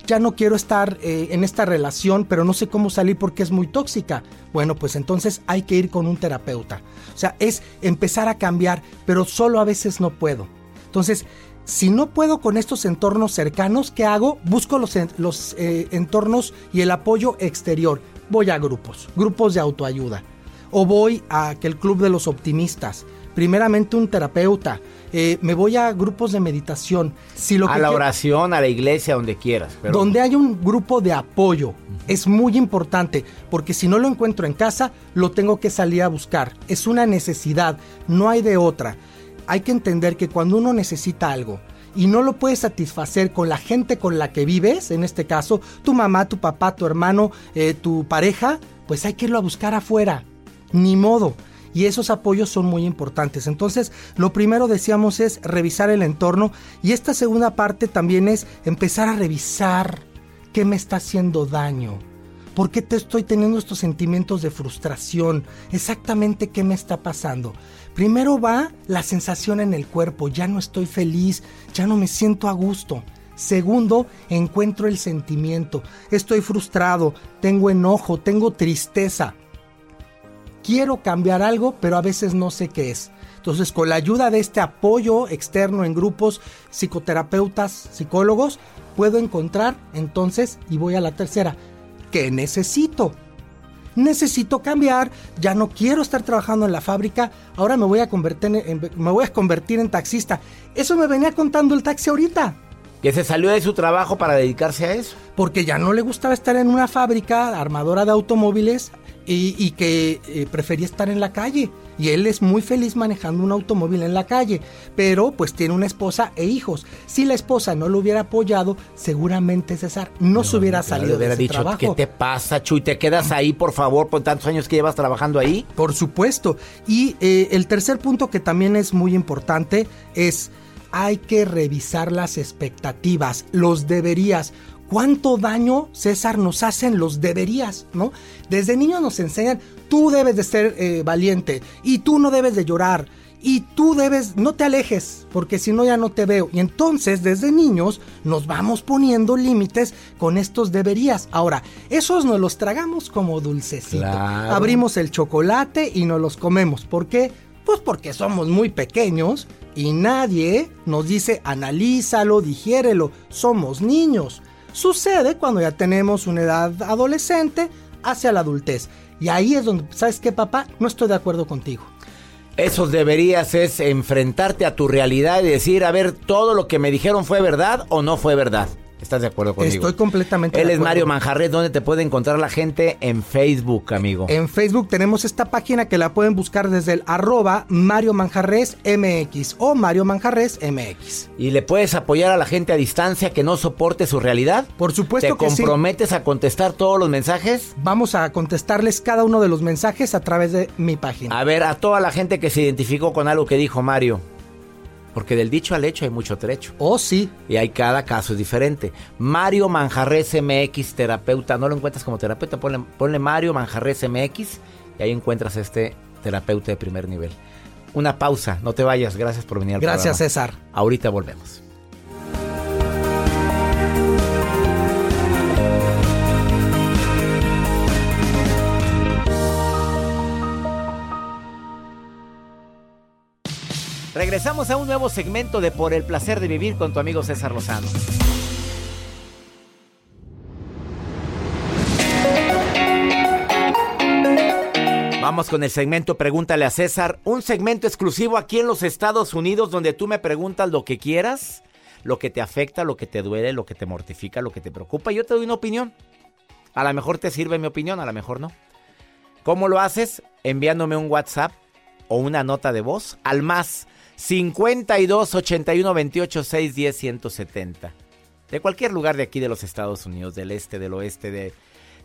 ya 0.06 0.18
no 0.18 0.34
quiero 0.34 0.54
estar 0.54 0.98
eh, 1.02 1.28
en 1.30 1.44
esta 1.44 1.64
relación, 1.64 2.24
pero 2.26 2.44
no 2.44 2.52
sé 2.52 2.68
cómo 2.68 2.90
salir 2.90 3.16
porque 3.16 3.42
es 3.42 3.50
muy 3.50 3.66
tóxica. 3.66 4.22
Bueno, 4.52 4.74
pues 4.74 4.96
entonces 4.96 5.40
hay 5.46 5.62
que 5.62 5.76
ir 5.76 5.88
con 5.88 6.06
un 6.06 6.18
terapeuta. 6.18 6.82
O 7.14 7.18
sea, 7.18 7.36
es 7.38 7.62
empezar 7.80 8.28
a 8.28 8.36
cambiar, 8.36 8.82
pero 9.06 9.24
solo 9.24 9.60
a 9.60 9.64
veces 9.64 10.02
no 10.02 10.10
puedo. 10.10 10.46
Entonces, 10.84 11.24
si 11.64 11.90
no 11.90 12.08
puedo 12.08 12.38
con 12.40 12.56
estos 12.56 12.84
entornos 12.84 13.32
cercanos, 13.32 13.90
¿qué 13.90 14.04
hago? 14.04 14.38
Busco 14.44 14.78
los, 14.78 14.96
los 15.18 15.54
eh, 15.58 15.88
entornos 15.92 16.52
y 16.72 16.82
el 16.82 16.90
apoyo 16.90 17.36
exterior. 17.38 18.00
Voy 18.28 18.50
a 18.50 18.58
grupos, 18.58 19.08
grupos 19.16 19.54
de 19.54 19.60
autoayuda. 19.60 20.22
O 20.70 20.84
voy 20.84 21.22
a 21.28 21.50
aquel 21.50 21.76
club 21.76 22.02
de 22.02 22.10
los 22.10 22.26
optimistas. 22.26 23.06
Primeramente 23.34 23.96
un 23.96 24.08
terapeuta, 24.08 24.80
eh, 25.12 25.38
me 25.40 25.54
voy 25.54 25.76
a 25.76 25.92
grupos 25.92 26.32
de 26.32 26.40
meditación. 26.40 27.14
Si 27.34 27.58
lo 27.58 27.68
a 27.68 27.78
la 27.78 27.90
oración, 27.90 28.54
a 28.54 28.60
la 28.60 28.68
iglesia, 28.68 29.14
donde 29.14 29.36
quieras. 29.36 29.76
Donde 29.92 30.20
hay 30.20 30.34
un 30.34 30.60
grupo 30.62 31.00
de 31.00 31.12
apoyo. 31.12 31.74
Es 32.06 32.26
muy 32.26 32.56
importante, 32.56 33.24
porque 33.50 33.74
si 33.74 33.88
no 33.88 33.98
lo 33.98 34.06
encuentro 34.06 34.46
en 34.46 34.52
casa, 34.52 34.92
lo 35.14 35.30
tengo 35.30 35.58
que 35.58 35.70
salir 35.70 36.02
a 36.02 36.08
buscar. 36.08 36.52
Es 36.68 36.86
una 36.86 37.06
necesidad, 37.06 37.78
no 38.06 38.28
hay 38.28 38.42
de 38.42 38.56
otra. 38.56 38.96
Hay 39.46 39.60
que 39.60 39.72
entender 39.72 40.16
que 40.16 40.28
cuando 40.28 40.56
uno 40.56 40.72
necesita 40.72 41.30
algo, 41.30 41.60
y 41.96 42.06
no 42.06 42.22
lo 42.22 42.34
puedes 42.34 42.60
satisfacer 42.60 43.32
con 43.32 43.48
la 43.48 43.56
gente 43.56 43.98
con 43.98 44.18
la 44.18 44.32
que 44.32 44.44
vives, 44.44 44.90
en 44.90 45.04
este 45.04 45.26
caso, 45.26 45.60
tu 45.84 45.94
mamá, 45.94 46.28
tu 46.28 46.38
papá, 46.38 46.74
tu 46.74 46.86
hermano, 46.86 47.30
eh, 47.54 47.74
tu 47.74 48.04
pareja, 48.08 48.58
pues 48.88 49.04
hay 49.04 49.14
que 49.14 49.26
irlo 49.26 49.38
a 49.38 49.42
buscar 49.42 49.74
afuera. 49.74 50.24
Ni 50.72 50.96
modo 50.96 51.34
y 51.74 51.86
esos 51.86 52.08
apoyos 52.08 52.48
son 52.48 52.66
muy 52.66 52.86
importantes. 52.86 53.46
Entonces, 53.46 53.92
lo 54.16 54.32
primero 54.32 54.68
decíamos 54.68 55.20
es 55.20 55.40
revisar 55.42 55.90
el 55.90 56.02
entorno 56.02 56.52
y 56.82 56.92
esta 56.92 57.12
segunda 57.12 57.56
parte 57.56 57.88
también 57.88 58.28
es 58.28 58.46
empezar 58.64 59.08
a 59.08 59.16
revisar 59.16 59.98
qué 60.52 60.64
me 60.64 60.76
está 60.76 60.96
haciendo 60.96 61.44
daño. 61.44 61.98
¿Por 62.54 62.70
qué 62.70 62.82
te 62.82 62.94
estoy 62.94 63.24
teniendo 63.24 63.58
estos 63.58 63.80
sentimientos 63.80 64.40
de 64.40 64.52
frustración? 64.52 65.42
Exactamente 65.72 66.50
qué 66.50 66.62
me 66.62 66.74
está 66.74 67.02
pasando. 67.02 67.52
Primero 67.94 68.40
va 68.40 68.72
la 68.86 69.02
sensación 69.02 69.60
en 69.60 69.72
el 69.72 69.86
cuerpo, 69.86 70.28
ya 70.28 70.48
no 70.48 70.58
estoy 70.58 70.86
feliz, 70.86 71.42
ya 71.72 71.86
no 71.86 71.96
me 71.96 72.08
siento 72.08 72.48
a 72.48 72.52
gusto. 72.52 73.02
Segundo, 73.36 74.06
encuentro 74.28 74.86
el 74.86 74.98
sentimiento, 74.98 75.82
estoy 76.10 76.40
frustrado, 76.40 77.14
tengo 77.40 77.70
enojo, 77.70 78.18
tengo 78.18 78.52
tristeza 78.52 79.34
quiero 80.64 81.02
cambiar 81.02 81.42
algo, 81.42 81.76
pero 81.80 81.96
a 81.96 82.02
veces 82.02 82.34
no 82.34 82.50
sé 82.50 82.68
qué 82.68 82.90
es. 82.90 83.12
Entonces, 83.36 83.70
con 83.70 83.90
la 83.90 83.96
ayuda 83.96 84.30
de 84.30 84.40
este 84.40 84.60
apoyo 84.60 85.28
externo 85.28 85.84
en 85.84 85.94
grupos, 85.94 86.40
psicoterapeutas, 86.70 87.90
psicólogos, 87.92 88.58
puedo 88.96 89.18
encontrar 89.18 89.76
entonces, 89.92 90.58
y 90.70 90.78
voy 90.78 90.94
a 90.96 91.00
la 91.00 91.14
tercera, 91.14 91.54
¿qué 92.10 92.30
necesito? 92.30 93.12
Necesito 93.96 94.60
cambiar, 94.60 95.10
ya 95.40 95.54
no 95.54 95.68
quiero 95.68 96.02
estar 96.02 96.22
trabajando 96.22 96.66
en 96.66 96.72
la 96.72 96.80
fábrica, 96.80 97.30
ahora 97.56 97.76
me 97.76 97.86
voy 97.86 98.00
a 98.00 98.08
convertir 98.08 98.56
en, 98.56 98.90
me 98.96 99.10
voy 99.10 99.24
a 99.24 99.32
convertir 99.32 99.80
en 99.80 99.90
taxista. 99.90 100.40
Eso 100.74 100.96
me 100.96 101.06
venía 101.06 101.32
contando 101.32 101.74
el 101.74 101.82
taxi 101.82 102.10
ahorita. 102.10 102.54
Que 103.02 103.12
se 103.12 103.22
salió 103.22 103.50
de 103.50 103.60
su 103.60 103.74
trabajo 103.74 104.16
para 104.16 104.34
dedicarse 104.34 104.86
a 104.86 104.94
eso. 104.94 105.14
Porque 105.36 105.64
ya 105.64 105.78
no 105.78 105.92
le 105.92 106.00
gustaba 106.00 106.32
estar 106.32 106.56
en 106.56 106.68
una 106.68 106.88
fábrica 106.88 107.60
armadora 107.60 108.04
de 108.04 108.12
automóviles 108.12 108.92
y, 109.26 109.70
que 109.72 110.20
eh, 110.28 110.46
prefería 110.50 110.86
estar 110.86 111.08
en 111.08 111.20
la 111.20 111.32
calle. 111.32 111.70
Y 111.96 112.08
él 112.08 112.26
es 112.26 112.42
muy 112.42 112.60
feliz 112.60 112.96
manejando 112.96 113.44
un 113.44 113.52
automóvil 113.52 114.02
en 114.02 114.14
la 114.14 114.26
calle, 114.26 114.60
pero 114.96 115.30
pues 115.30 115.54
tiene 115.54 115.74
una 115.74 115.86
esposa 115.86 116.32
e 116.34 116.44
hijos. 116.44 116.86
Si 117.06 117.24
la 117.24 117.34
esposa 117.34 117.74
no 117.74 117.88
lo 117.88 117.98
hubiera 117.98 118.20
apoyado, 118.20 118.76
seguramente 118.96 119.76
César 119.76 120.10
no, 120.18 120.42
se 120.42 120.56
hubiera 120.56 120.82
salido 120.82 121.18
de 121.18 121.26
ese 121.26 121.36
dicho, 121.36 121.54
trabajo. 121.54 121.78
¿Qué 121.78 121.88
te 121.94 122.06
pasa, 122.06 122.62
Chuy? 122.62 122.80
¿Te 122.80 122.98
quedas 122.98 123.30
ahí, 123.30 123.52
por 123.52 123.72
favor, 123.72 124.08
por 124.08 124.22
tantos 124.22 124.46
años 124.48 124.68
que 124.68 124.76
llevas 124.76 124.96
trabajando 124.96 125.38
ahí? 125.38 125.64
Por 125.76 125.94
supuesto. 125.94 126.56
Y 126.88 127.16
eh, 127.20 127.48
el 127.52 127.68
tercer 127.68 127.98
punto 127.98 128.28
que 128.28 128.40
también 128.40 128.74
es 128.74 128.92
muy 128.92 129.14
importante 129.14 129.86
es 130.14 130.50
hay 130.96 131.16
que 131.16 131.44
revisar 131.44 132.12
las 132.12 132.38
expectativas, 132.38 133.46
los 133.50 133.88
deberías. 133.88 134.52
¿Cuánto 134.88 135.36
daño, 135.38 135.88
César, 135.92 136.38
nos 136.38 136.62
hacen 136.62 136.98
los 136.98 137.20
deberías, 137.20 137.86
no? 137.92 138.12
Desde 138.50 138.76
niños 138.76 139.00
nos 139.00 139.18
enseñan, 139.20 139.60
tú 139.88 140.10
debes 140.10 140.36
de 140.36 140.44
ser 140.44 140.74
eh, 140.78 141.02
valiente 141.04 141.62
y 141.82 141.98
tú 141.98 142.18
no 142.18 142.30
debes 142.30 142.54
de 142.54 142.64
llorar 142.64 143.06
y 143.46 143.60
tú 143.60 143.94
debes, 143.94 144.36
no 144.36 144.54
te 144.54 144.64
alejes, 144.64 145.26
porque 145.30 145.58
si 145.58 145.70
no 145.70 145.84
ya 145.84 145.98
no 145.98 146.08
te 146.08 146.24
veo. 146.24 146.48
Y 146.50 146.60
entonces 146.60 147.22
desde 147.22 147.52
niños 147.52 148.00
nos 148.24 148.46
vamos 148.46 148.80
poniendo 148.80 149.36
límites 149.36 149.92
con 150.16 150.38
estos 150.38 150.72
deberías. 150.72 151.28
Ahora, 151.30 151.62
esos 151.90 152.24
nos 152.24 152.40
los 152.40 152.56
tragamos 152.56 153.10
como 153.10 153.42
dulcecito. 153.42 154.06
Abrimos 154.06 154.96
el 154.96 155.10
chocolate 155.10 155.92
y 155.94 156.06
nos 156.06 156.22
los 156.22 156.38
comemos. 156.38 156.86
¿Por 156.86 157.06
qué? 157.06 157.32
Pues 157.66 157.80
porque 157.80 158.14
somos 158.14 158.48
muy 158.48 158.70
pequeños 158.70 159.46
y 159.74 159.92
nadie 159.92 160.70
nos 160.86 161.06
dice 161.06 161.42
analízalo, 161.44 162.40
digiérelo. 162.40 163.10
Somos 163.28 163.82
niños. 163.82 164.40
Sucede 164.74 165.36
cuando 165.36 165.60
ya 165.60 165.70
tenemos 165.70 166.26
una 166.26 166.42
edad 166.42 166.72
adolescente 166.82 167.70
hacia 168.02 168.32
la 168.32 168.40
adultez. 168.40 168.88
Y 169.20 169.28
ahí 169.28 169.54
es 169.54 169.64
donde, 169.64 169.84
¿sabes 169.90 170.18
qué, 170.18 170.32
papá? 170.32 170.66
No 170.80 170.88
estoy 170.88 171.06
de 171.06 171.14
acuerdo 171.14 171.46
contigo. 171.46 171.84
Eso 172.56 172.88
deberías 172.88 173.54
es 173.54 173.78
enfrentarte 173.78 174.66
a 174.66 174.74
tu 174.74 174.88
realidad 174.88 175.44
y 175.44 175.48
decir, 175.48 175.84
a 175.84 175.92
ver, 175.92 176.10
todo 176.10 176.54
lo 176.54 176.66
que 176.66 176.80
me 176.80 176.90
dijeron 176.90 177.24
fue 177.24 177.40
verdad 177.40 177.86
o 177.88 178.02
no 178.02 178.16
fue 178.16 178.34
verdad. 178.34 178.68
¿Estás 179.04 179.20
de 179.20 179.26
acuerdo 179.26 179.54
conmigo? 179.54 179.74
Estoy 179.74 179.92
completamente 179.92 180.58
Él 180.62 180.68
de 180.68 180.74
es. 180.74 180.80
Mario 180.80 181.04
Manjarres. 181.06 181.50
¿Dónde 181.50 181.68
te 181.68 181.82
puede 181.82 182.00
encontrar 182.00 182.38
la 182.38 182.48
gente? 182.48 182.96
En 183.02 183.22
Facebook, 183.22 183.92
amigo. 183.92 184.24
En 184.30 184.48
Facebook 184.48 184.88
tenemos 184.88 185.26
esta 185.26 185.50
página 185.50 185.88
que 185.88 185.98
la 185.98 186.14
pueden 186.14 186.34
buscar 186.34 186.70
desde 186.70 186.94
el 186.94 187.02
arroba 187.04 187.66
Mario 187.68 188.14
Manjarres 188.14 188.78
MX 188.82 189.56
o 189.58 189.74
Mario 189.74 190.06
Manjarres 190.06 190.58
MX. 190.62 191.28
¿Y 191.36 191.50
le 191.50 191.60
puedes 191.60 191.94
apoyar 191.94 192.32
a 192.32 192.38
la 192.38 192.46
gente 192.46 192.72
a 192.72 192.76
distancia 192.76 193.28
que 193.34 193.42
no 193.42 193.58
soporte 193.58 194.06
su 194.06 194.20
realidad? 194.20 194.66
Por 194.78 194.94
supuesto 194.94 195.36
¿Te 195.36 195.44
que 195.44 195.50
sí. 195.50 195.56
comprometes 195.58 196.12
a 196.12 196.24
contestar 196.24 196.72
todos 196.72 196.98
los 196.98 197.10
mensajes? 197.10 197.74
Vamos 197.82 198.14
a 198.14 198.32
contestarles 198.32 199.02
cada 199.02 199.22
uno 199.24 199.42
de 199.42 199.48
los 199.48 199.60
mensajes 199.60 200.14
a 200.14 200.20
través 200.20 200.52
de 200.52 200.70
mi 200.78 200.96
página. 200.96 201.38
A 201.38 201.44
ver, 201.44 201.62
a 201.62 201.74
toda 201.74 202.00
la 202.00 202.10
gente 202.10 202.40
que 202.40 202.48
se 202.48 202.62
identificó 202.62 203.12
con 203.12 203.28
algo 203.28 203.44
que 203.44 203.58
dijo 203.58 203.82
Mario. 203.82 204.22
Porque 205.14 205.36
del 205.36 205.48
dicho 205.48 205.74
al 205.74 205.84
hecho 205.84 206.04
hay 206.04 206.10
mucho 206.10 206.36
trecho. 206.36 206.74
Oh, 206.78 206.98
sí. 206.98 207.30
Y 207.48 207.56
hay 207.56 207.70
cada 207.70 208.04
caso 208.04 208.32
es 208.32 208.38
diferente. 208.38 208.92
Mario 209.18 209.68
Manjarres 209.68 210.34
MX, 210.42 210.94
terapeuta. 210.94 211.56
No 211.56 211.68
lo 211.68 211.76
encuentras 211.76 212.04
como 212.04 212.18
terapeuta, 212.18 212.58
ponle, 212.58 212.80
ponle 212.98 213.18
Mario 213.18 213.54
Manjarres 213.54 214.06
MX 214.08 214.58
y 214.98 215.02
ahí 215.02 215.10
encuentras 215.12 215.56
este 215.56 215.94
terapeuta 216.22 216.72
de 216.72 216.76
primer 216.76 217.08
nivel. 217.08 217.30
Una 217.94 218.18
pausa, 218.18 218.58
no 218.62 218.72
te 218.72 218.82
vayas. 218.82 219.16
Gracias 219.16 219.44
por 219.44 219.60
venir 219.60 219.76
al 219.76 219.80
Gracias, 219.80 220.16
programa. 220.16 220.18
César. 220.18 220.54
Ahorita 220.72 221.10
volvemos. 221.10 221.63
Regresamos 234.14 234.70
a 234.70 234.76
un 234.76 234.86
nuevo 234.86 235.08
segmento 235.08 235.60
de 235.60 235.72
Por 235.72 235.92
el 235.92 236.04
placer 236.04 236.38
de 236.38 236.46
vivir 236.46 236.76
con 236.76 236.92
tu 236.92 237.00
amigo 237.00 237.24
César 237.24 237.50
Lozano. 237.50 237.88
Vamos 245.20 245.50
con 245.50 245.64
el 245.64 245.70
segmento 245.70 246.16
Pregúntale 246.16 246.64
a 246.64 246.70
César, 246.70 247.18
un 247.24 247.42
segmento 247.42 247.88
exclusivo 247.88 248.38
aquí 248.38 248.60
en 248.60 248.68
los 248.68 248.84
Estados 248.84 249.34
Unidos 249.34 249.72
donde 249.72 249.92
tú 249.92 250.06
me 250.06 250.20
preguntas 250.20 250.70
lo 250.70 250.84
que 250.84 250.96
quieras, 250.96 251.64
lo 252.04 252.20
que 252.20 252.30
te 252.30 252.40
afecta, 252.40 252.84
lo 252.84 252.96
que 252.96 253.08
te 253.08 253.20
duele, 253.20 253.52
lo 253.52 253.64
que 253.64 253.74
te 253.74 253.84
mortifica, 253.84 254.42
lo 254.42 254.52
que 254.52 254.60
te 254.60 254.70
preocupa 254.70 255.10
y 255.10 255.16
yo 255.16 255.24
te 255.24 255.34
doy 255.34 255.44
una 255.44 255.54
opinión. 255.54 255.92
A 256.74 256.84
lo 256.84 256.94
mejor 256.94 257.18
te 257.18 257.32
sirve 257.32 257.58
mi 257.58 257.66
opinión, 257.66 257.98
a 257.98 258.06
lo 258.06 258.12
mejor 258.12 258.38
no. 258.38 258.52
¿Cómo 259.42 259.66
lo 259.66 259.80
haces? 259.80 260.22
Enviándome 260.44 260.96
un 260.96 261.10
WhatsApp 261.10 261.50
o 262.06 262.18
una 262.18 262.44
nota 262.44 262.72
de 262.72 262.80
voz 262.80 263.18
al 263.24 263.42
más 263.42 263.88
52 264.16 265.34
81 265.34 265.94
28 265.94 266.44
6 266.44 266.74
10 266.74 266.96
170. 266.96 267.92
De 268.50 268.60
cualquier 268.60 268.92
lugar 268.92 269.16
de 269.16 269.24
aquí 269.24 269.40
de 269.40 269.48
los 269.48 269.64
Estados 269.64 270.06
Unidos, 270.06 270.34
del 270.34 270.52
este, 270.52 270.78
del 270.78 270.94
oeste, 270.94 271.30
de, 271.30 271.52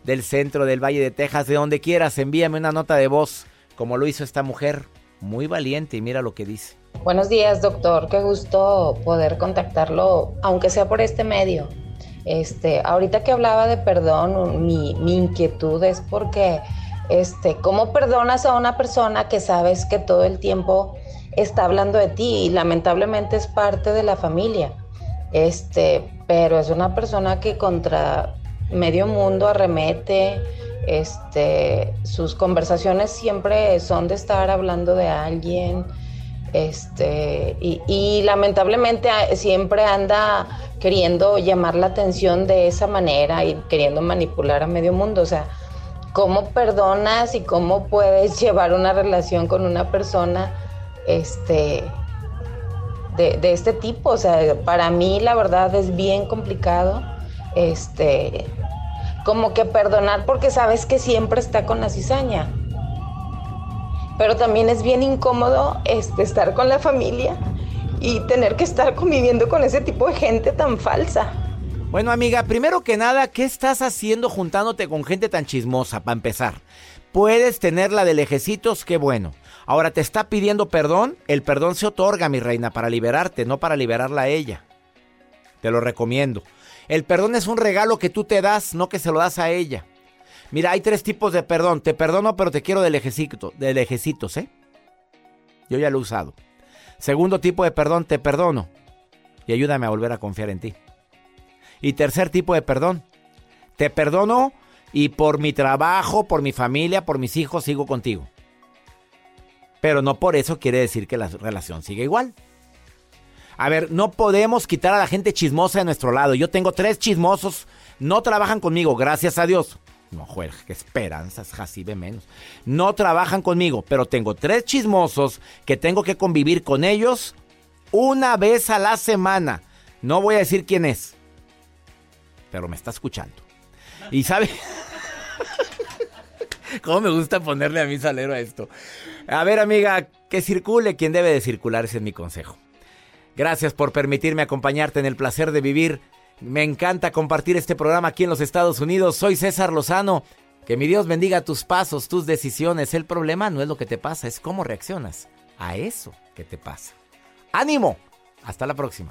del 0.04 0.22
centro, 0.22 0.64
del 0.64 0.82
Valle 0.82 1.00
de 1.00 1.10
Texas, 1.10 1.46
de 1.46 1.54
donde 1.54 1.80
quieras, 1.80 2.18
envíame 2.18 2.58
una 2.58 2.72
nota 2.72 2.96
de 2.96 3.06
voz, 3.06 3.46
como 3.76 3.96
lo 3.96 4.06
hizo 4.06 4.24
esta 4.24 4.42
mujer, 4.42 4.86
muy 5.20 5.46
valiente, 5.46 5.96
y 5.96 6.00
mira 6.00 6.22
lo 6.22 6.34
que 6.34 6.44
dice. 6.44 6.76
Buenos 7.04 7.28
días, 7.28 7.62
doctor. 7.62 8.08
Qué 8.10 8.20
gusto 8.20 8.98
poder 9.04 9.38
contactarlo, 9.38 10.34
aunque 10.42 10.70
sea 10.70 10.88
por 10.88 11.00
este 11.00 11.22
medio. 11.22 11.68
Este, 12.24 12.82
ahorita 12.84 13.22
que 13.22 13.32
hablaba 13.32 13.66
de 13.66 13.76
perdón, 13.76 14.66
mi, 14.66 14.94
mi 14.96 15.16
inquietud 15.16 15.82
es 15.84 16.02
porque, 16.10 16.60
este, 17.08 17.56
¿cómo 17.56 17.92
perdonas 17.92 18.44
a 18.44 18.54
una 18.54 18.76
persona 18.76 19.28
que 19.28 19.40
sabes 19.40 19.86
que 19.86 19.98
todo 19.98 20.24
el 20.24 20.38
tiempo 20.40 20.96
está 21.32 21.64
hablando 21.64 21.98
de 21.98 22.08
ti 22.08 22.46
y 22.46 22.50
lamentablemente 22.50 23.36
es 23.36 23.46
parte 23.46 23.92
de 23.92 24.02
la 24.02 24.16
familia? 24.16 24.72
Este, 25.32 26.08
pero 26.26 26.58
es 26.58 26.70
una 26.70 26.94
persona 26.94 27.40
que 27.40 27.56
contra 27.56 28.34
medio 28.70 29.06
mundo 29.06 29.48
arremete, 29.48 30.40
este, 30.86 31.94
sus 32.04 32.34
conversaciones 32.34 33.10
siempre 33.10 33.78
son 33.80 34.08
de 34.08 34.14
estar 34.14 34.50
hablando 34.50 34.94
de 34.94 35.08
alguien, 35.08 35.86
este, 36.52 37.56
y, 37.60 37.80
y 37.86 38.22
lamentablemente 38.22 39.08
a- 39.10 39.36
siempre 39.36 39.84
anda 39.84 40.48
queriendo 40.80 41.38
llamar 41.38 41.74
la 41.76 41.86
atención 41.88 42.46
de 42.46 42.66
esa 42.66 42.86
manera 42.86 43.44
y 43.44 43.54
queriendo 43.68 44.00
manipular 44.00 44.62
a 44.62 44.66
medio 44.66 44.92
mundo. 44.92 45.22
O 45.22 45.26
sea, 45.26 45.48
¿cómo 46.12 46.50
perdonas 46.50 47.34
y 47.34 47.42
cómo 47.44 47.88
puedes 47.88 48.40
llevar 48.40 48.72
una 48.72 48.92
relación 48.92 49.46
con 49.46 49.64
una 49.64 49.90
persona 49.90 50.52
este, 51.06 51.84
de, 53.16 53.38
de 53.38 53.52
este 53.52 53.72
tipo? 53.72 54.10
O 54.10 54.16
sea, 54.16 54.54
para 54.64 54.90
mí 54.90 55.20
la 55.20 55.34
verdad 55.34 55.74
es 55.74 55.94
bien 55.96 56.26
complicado. 56.26 57.02
Este, 57.54 58.46
como 59.24 59.52
que 59.54 59.64
perdonar 59.64 60.24
porque 60.24 60.50
sabes 60.50 60.86
que 60.86 60.98
siempre 60.98 61.40
está 61.40 61.66
con 61.66 61.80
la 61.80 61.90
cizaña. 61.90 62.48
Pero 64.18 64.36
también 64.36 64.68
es 64.68 64.82
bien 64.82 65.02
incómodo 65.02 65.80
este, 65.84 66.22
estar 66.22 66.54
con 66.54 66.68
la 66.68 66.78
familia 66.78 67.36
y 68.00 68.20
tener 68.20 68.56
que 68.56 68.64
estar 68.64 68.94
conviviendo 68.94 69.48
con 69.48 69.64
ese 69.64 69.80
tipo 69.80 70.08
de 70.08 70.14
gente 70.14 70.52
tan 70.52 70.78
falsa. 70.78 71.32
Bueno, 71.90 72.12
amiga, 72.12 72.44
primero 72.44 72.82
que 72.82 72.96
nada, 72.96 73.28
¿qué 73.28 73.44
estás 73.44 73.82
haciendo 73.82 74.28
juntándote 74.28 74.88
con 74.88 75.04
gente 75.04 75.28
tan 75.28 75.44
chismosa, 75.44 76.00
para 76.00 76.12
empezar? 76.12 76.54
Puedes 77.12 77.58
tenerla 77.58 78.04
de 78.04 78.14
lejecitos, 78.14 78.84
qué 78.84 78.96
bueno. 78.96 79.32
Ahora 79.66 79.90
te 79.90 80.00
está 80.00 80.28
pidiendo 80.28 80.68
perdón, 80.68 81.16
el 81.28 81.42
perdón 81.42 81.74
se 81.74 81.86
otorga, 81.86 82.28
mi 82.28 82.40
reina, 82.40 82.70
para 82.70 82.90
liberarte, 82.90 83.44
no 83.44 83.58
para 83.58 83.76
liberarla 83.76 84.22
a 84.22 84.28
ella. 84.28 84.64
Te 85.60 85.70
lo 85.70 85.80
recomiendo. 85.80 86.42
El 86.88 87.04
perdón 87.04 87.34
es 87.36 87.46
un 87.46 87.56
regalo 87.56 87.98
que 87.98 88.10
tú 88.10 88.24
te 88.24 88.40
das, 88.42 88.74
no 88.74 88.88
que 88.88 88.98
se 88.98 89.12
lo 89.12 89.18
das 89.18 89.38
a 89.38 89.50
ella. 89.50 89.84
Mira, 90.50 90.72
hay 90.72 90.80
tres 90.80 91.02
tipos 91.02 91.32
de 91.32 91.42
perdón. 91.42 91.80
Te 91.80 91.94
perdono, 91.94 92.36
pero 92.36 92.50
te 92.50 92.62
quiero 92.62 92.80
de 92.80 92.90
lejecito, 92.90 93.52
de 93.56 93.74
lejecitos, 93.74 94.36
¿eh? 94.36 94.48
Yo 95.68 95.78
ya 95.78 95.90
lo 95.90 95.98
he 95.98 96.02
usado. 96.02 96.34
Segundo 96.98 97.40
tipo 97.40 97.62
de 97.62 97.70
perdón, 97.70 98.04
te 98.04 98.18
perdono. 98.18 98.68
Y 99.46 99.52
ayúdame 99.52 99.86
a 99.86 99.90
volver 99.90 100.12
a 100.12 100.18
confiar 100.18 100.50
en 100.50 100.60
ti. 100.60 100.74
Y 101.80 101.92
tercer 101.94 102.28
tipo 102.30 102.54
de 102.54 102.62
perdón, 102.62 103.02
te 103.76 103.88
perdono 103.88 104.52
y 104.92 105.10
por 105.10 105.38
mi 105.38 105.52
trabajo, 105.52 106.24
por 106.24 106.42
mi 106.42 106.52
familia, 106.52 107.06
por 107.06 107.18
mis 107.18 107.36
hijos 107.36 107.64
sigo 107.64 107.86
contigo. 107.86 108.28
Pero 109.80 110.02
no 110.02 110.18
por 110.18 110.36
eso 110.36 110.58
quiere 110.58 110.78
decir 110.78 111.06
que 111.06 111.16
la 111.16 111.28
relación 111.28 111.82
sigue 111.82 112.04
igual. 112.04 112.34
A 113.56 113.68
ver, 113.68 113.90
no 113.90 114.10
podemos 114.10 114.66
quitar 114.66 114.94
a 114.94 114.98
la 114.98 115.06
gente 115.06 115.34
chismosa 115.34 115.80
de 115.80 115.84
nuestro 115.84 116.12
lado. 116.12 116.34
Yo 116.34 116.48
tengo 116.48 116.72
tres 116.72 116.98
chismosos, 116.98 117.66
no 117.98 118.22
trabajan 118.22 118.60
conmigo, 118.60 118.96
gracias 118.96 119.36
a 119.36 119.46
Dios. 119.46 119.78
No, 120.10 120.26
juega, 120.26 120.54
qué 120.66 120.72
esperanzas, 120.72 121.52
Jacibe 121.52 121.94
menos. 121.94 122.24
No 122.64 122.94
trabajan 122.94 123.42
conmigo, 123.42 123.82
pero 123.82 124.06
tengo 124.06 124.34
tres 124.34 124.64
chismosos 124.64 125.40
que 125.64 125.76
tengo 125.76 126.02
que 126.02 126.16
convivir 126.16 126.64
con 126.64 126.84
ellos 126.84 127.34
una 127.92 128.36
vez 128.36 128.70
a 128.70 128.78
la 128.78 128.96
semana. 128.96 129.62
No 130.02 130.20
voy 130.20 130.36
a 130.36 130.38
decir 130.38 130.64
quién 130.64 130.84
es, 130.84 131.14
pero 132.50 132.66
me 132.66 132.76
está 132.76 132.90
escuchando. 132.90 133.36
Y 134.10 134.24
sabe... 134.24 134.48
¿Cómo 136.82 137.02
me 137.02 137.10
gusta 137.10 137.40
ponerle 137.40 137.80
a 137.80 137.86
mi 137.86 137.98
salero 137.98 138.32
a 138.32 138.40
esto? 138.40 138.68
A 139.26 139.44
ver, 139.44 139.58
amiga, 139.60 140.08
que 140.28 140.42
circule 140.42 140.96
quien 140.96 141.12
debe 141.12 141.30
de 141.30 141.40
circular, 141.40 141.84
ese 141.84 141.98
es 141.98 142.02
mi 142.02 142.12
consejo. 142.12 142.58
Gracias 143.36 143.72
por 143.72 143.92
permitirme 143.92 144.42
acompañarte 144.42 145.00
en 145.00 145.06
el 145.06 145.16
placer 145.16 145.52
de 145.52 145.60
vivir. 145.60 146.00
Me 146.40 146.62
encanta 146.62 147.12
compartir 147.12 147.56
este 147.56 147.76
programa 147.76 148.08
aquí 148.08 148.24
en 148.24 148.30
los 148.30 148.40
Estados 148.40 148.80
Unidos. 148.80 149.16
Soy 149.16 149.36
César 149.36 149.72
Lozano. 149.72 150.24
Que 150.66 150.76
mi 150.76 150.86
Dios 150.86 151.06
bendiga 151.06 151.40
tus 151.40 151.64
pasos, 151.64 152.08
tus 152.08 152.26
decisiones. 152.26 152.94
El 152.94 153.04
problema 153.04 153.50
no 153.50 153.62
es 153.62 153.68
lo 153.68 153.76
que 153.76 153.86
te 153.86 153.98
pasa, 153.98 154.28
es 154.28 154.40
cómo 154.40 154.62
reaccionas 154.62 155.28
a 155.58 155.76
eso 155.76 156.12
que 156.34 156.44
te 156.44 156.58
pasa. 156.58 156.94
¡Ánimo! 157.52 157.96
Hasta 158.44 158.66
la 158.66 158.74
próxima. 158.74 159.10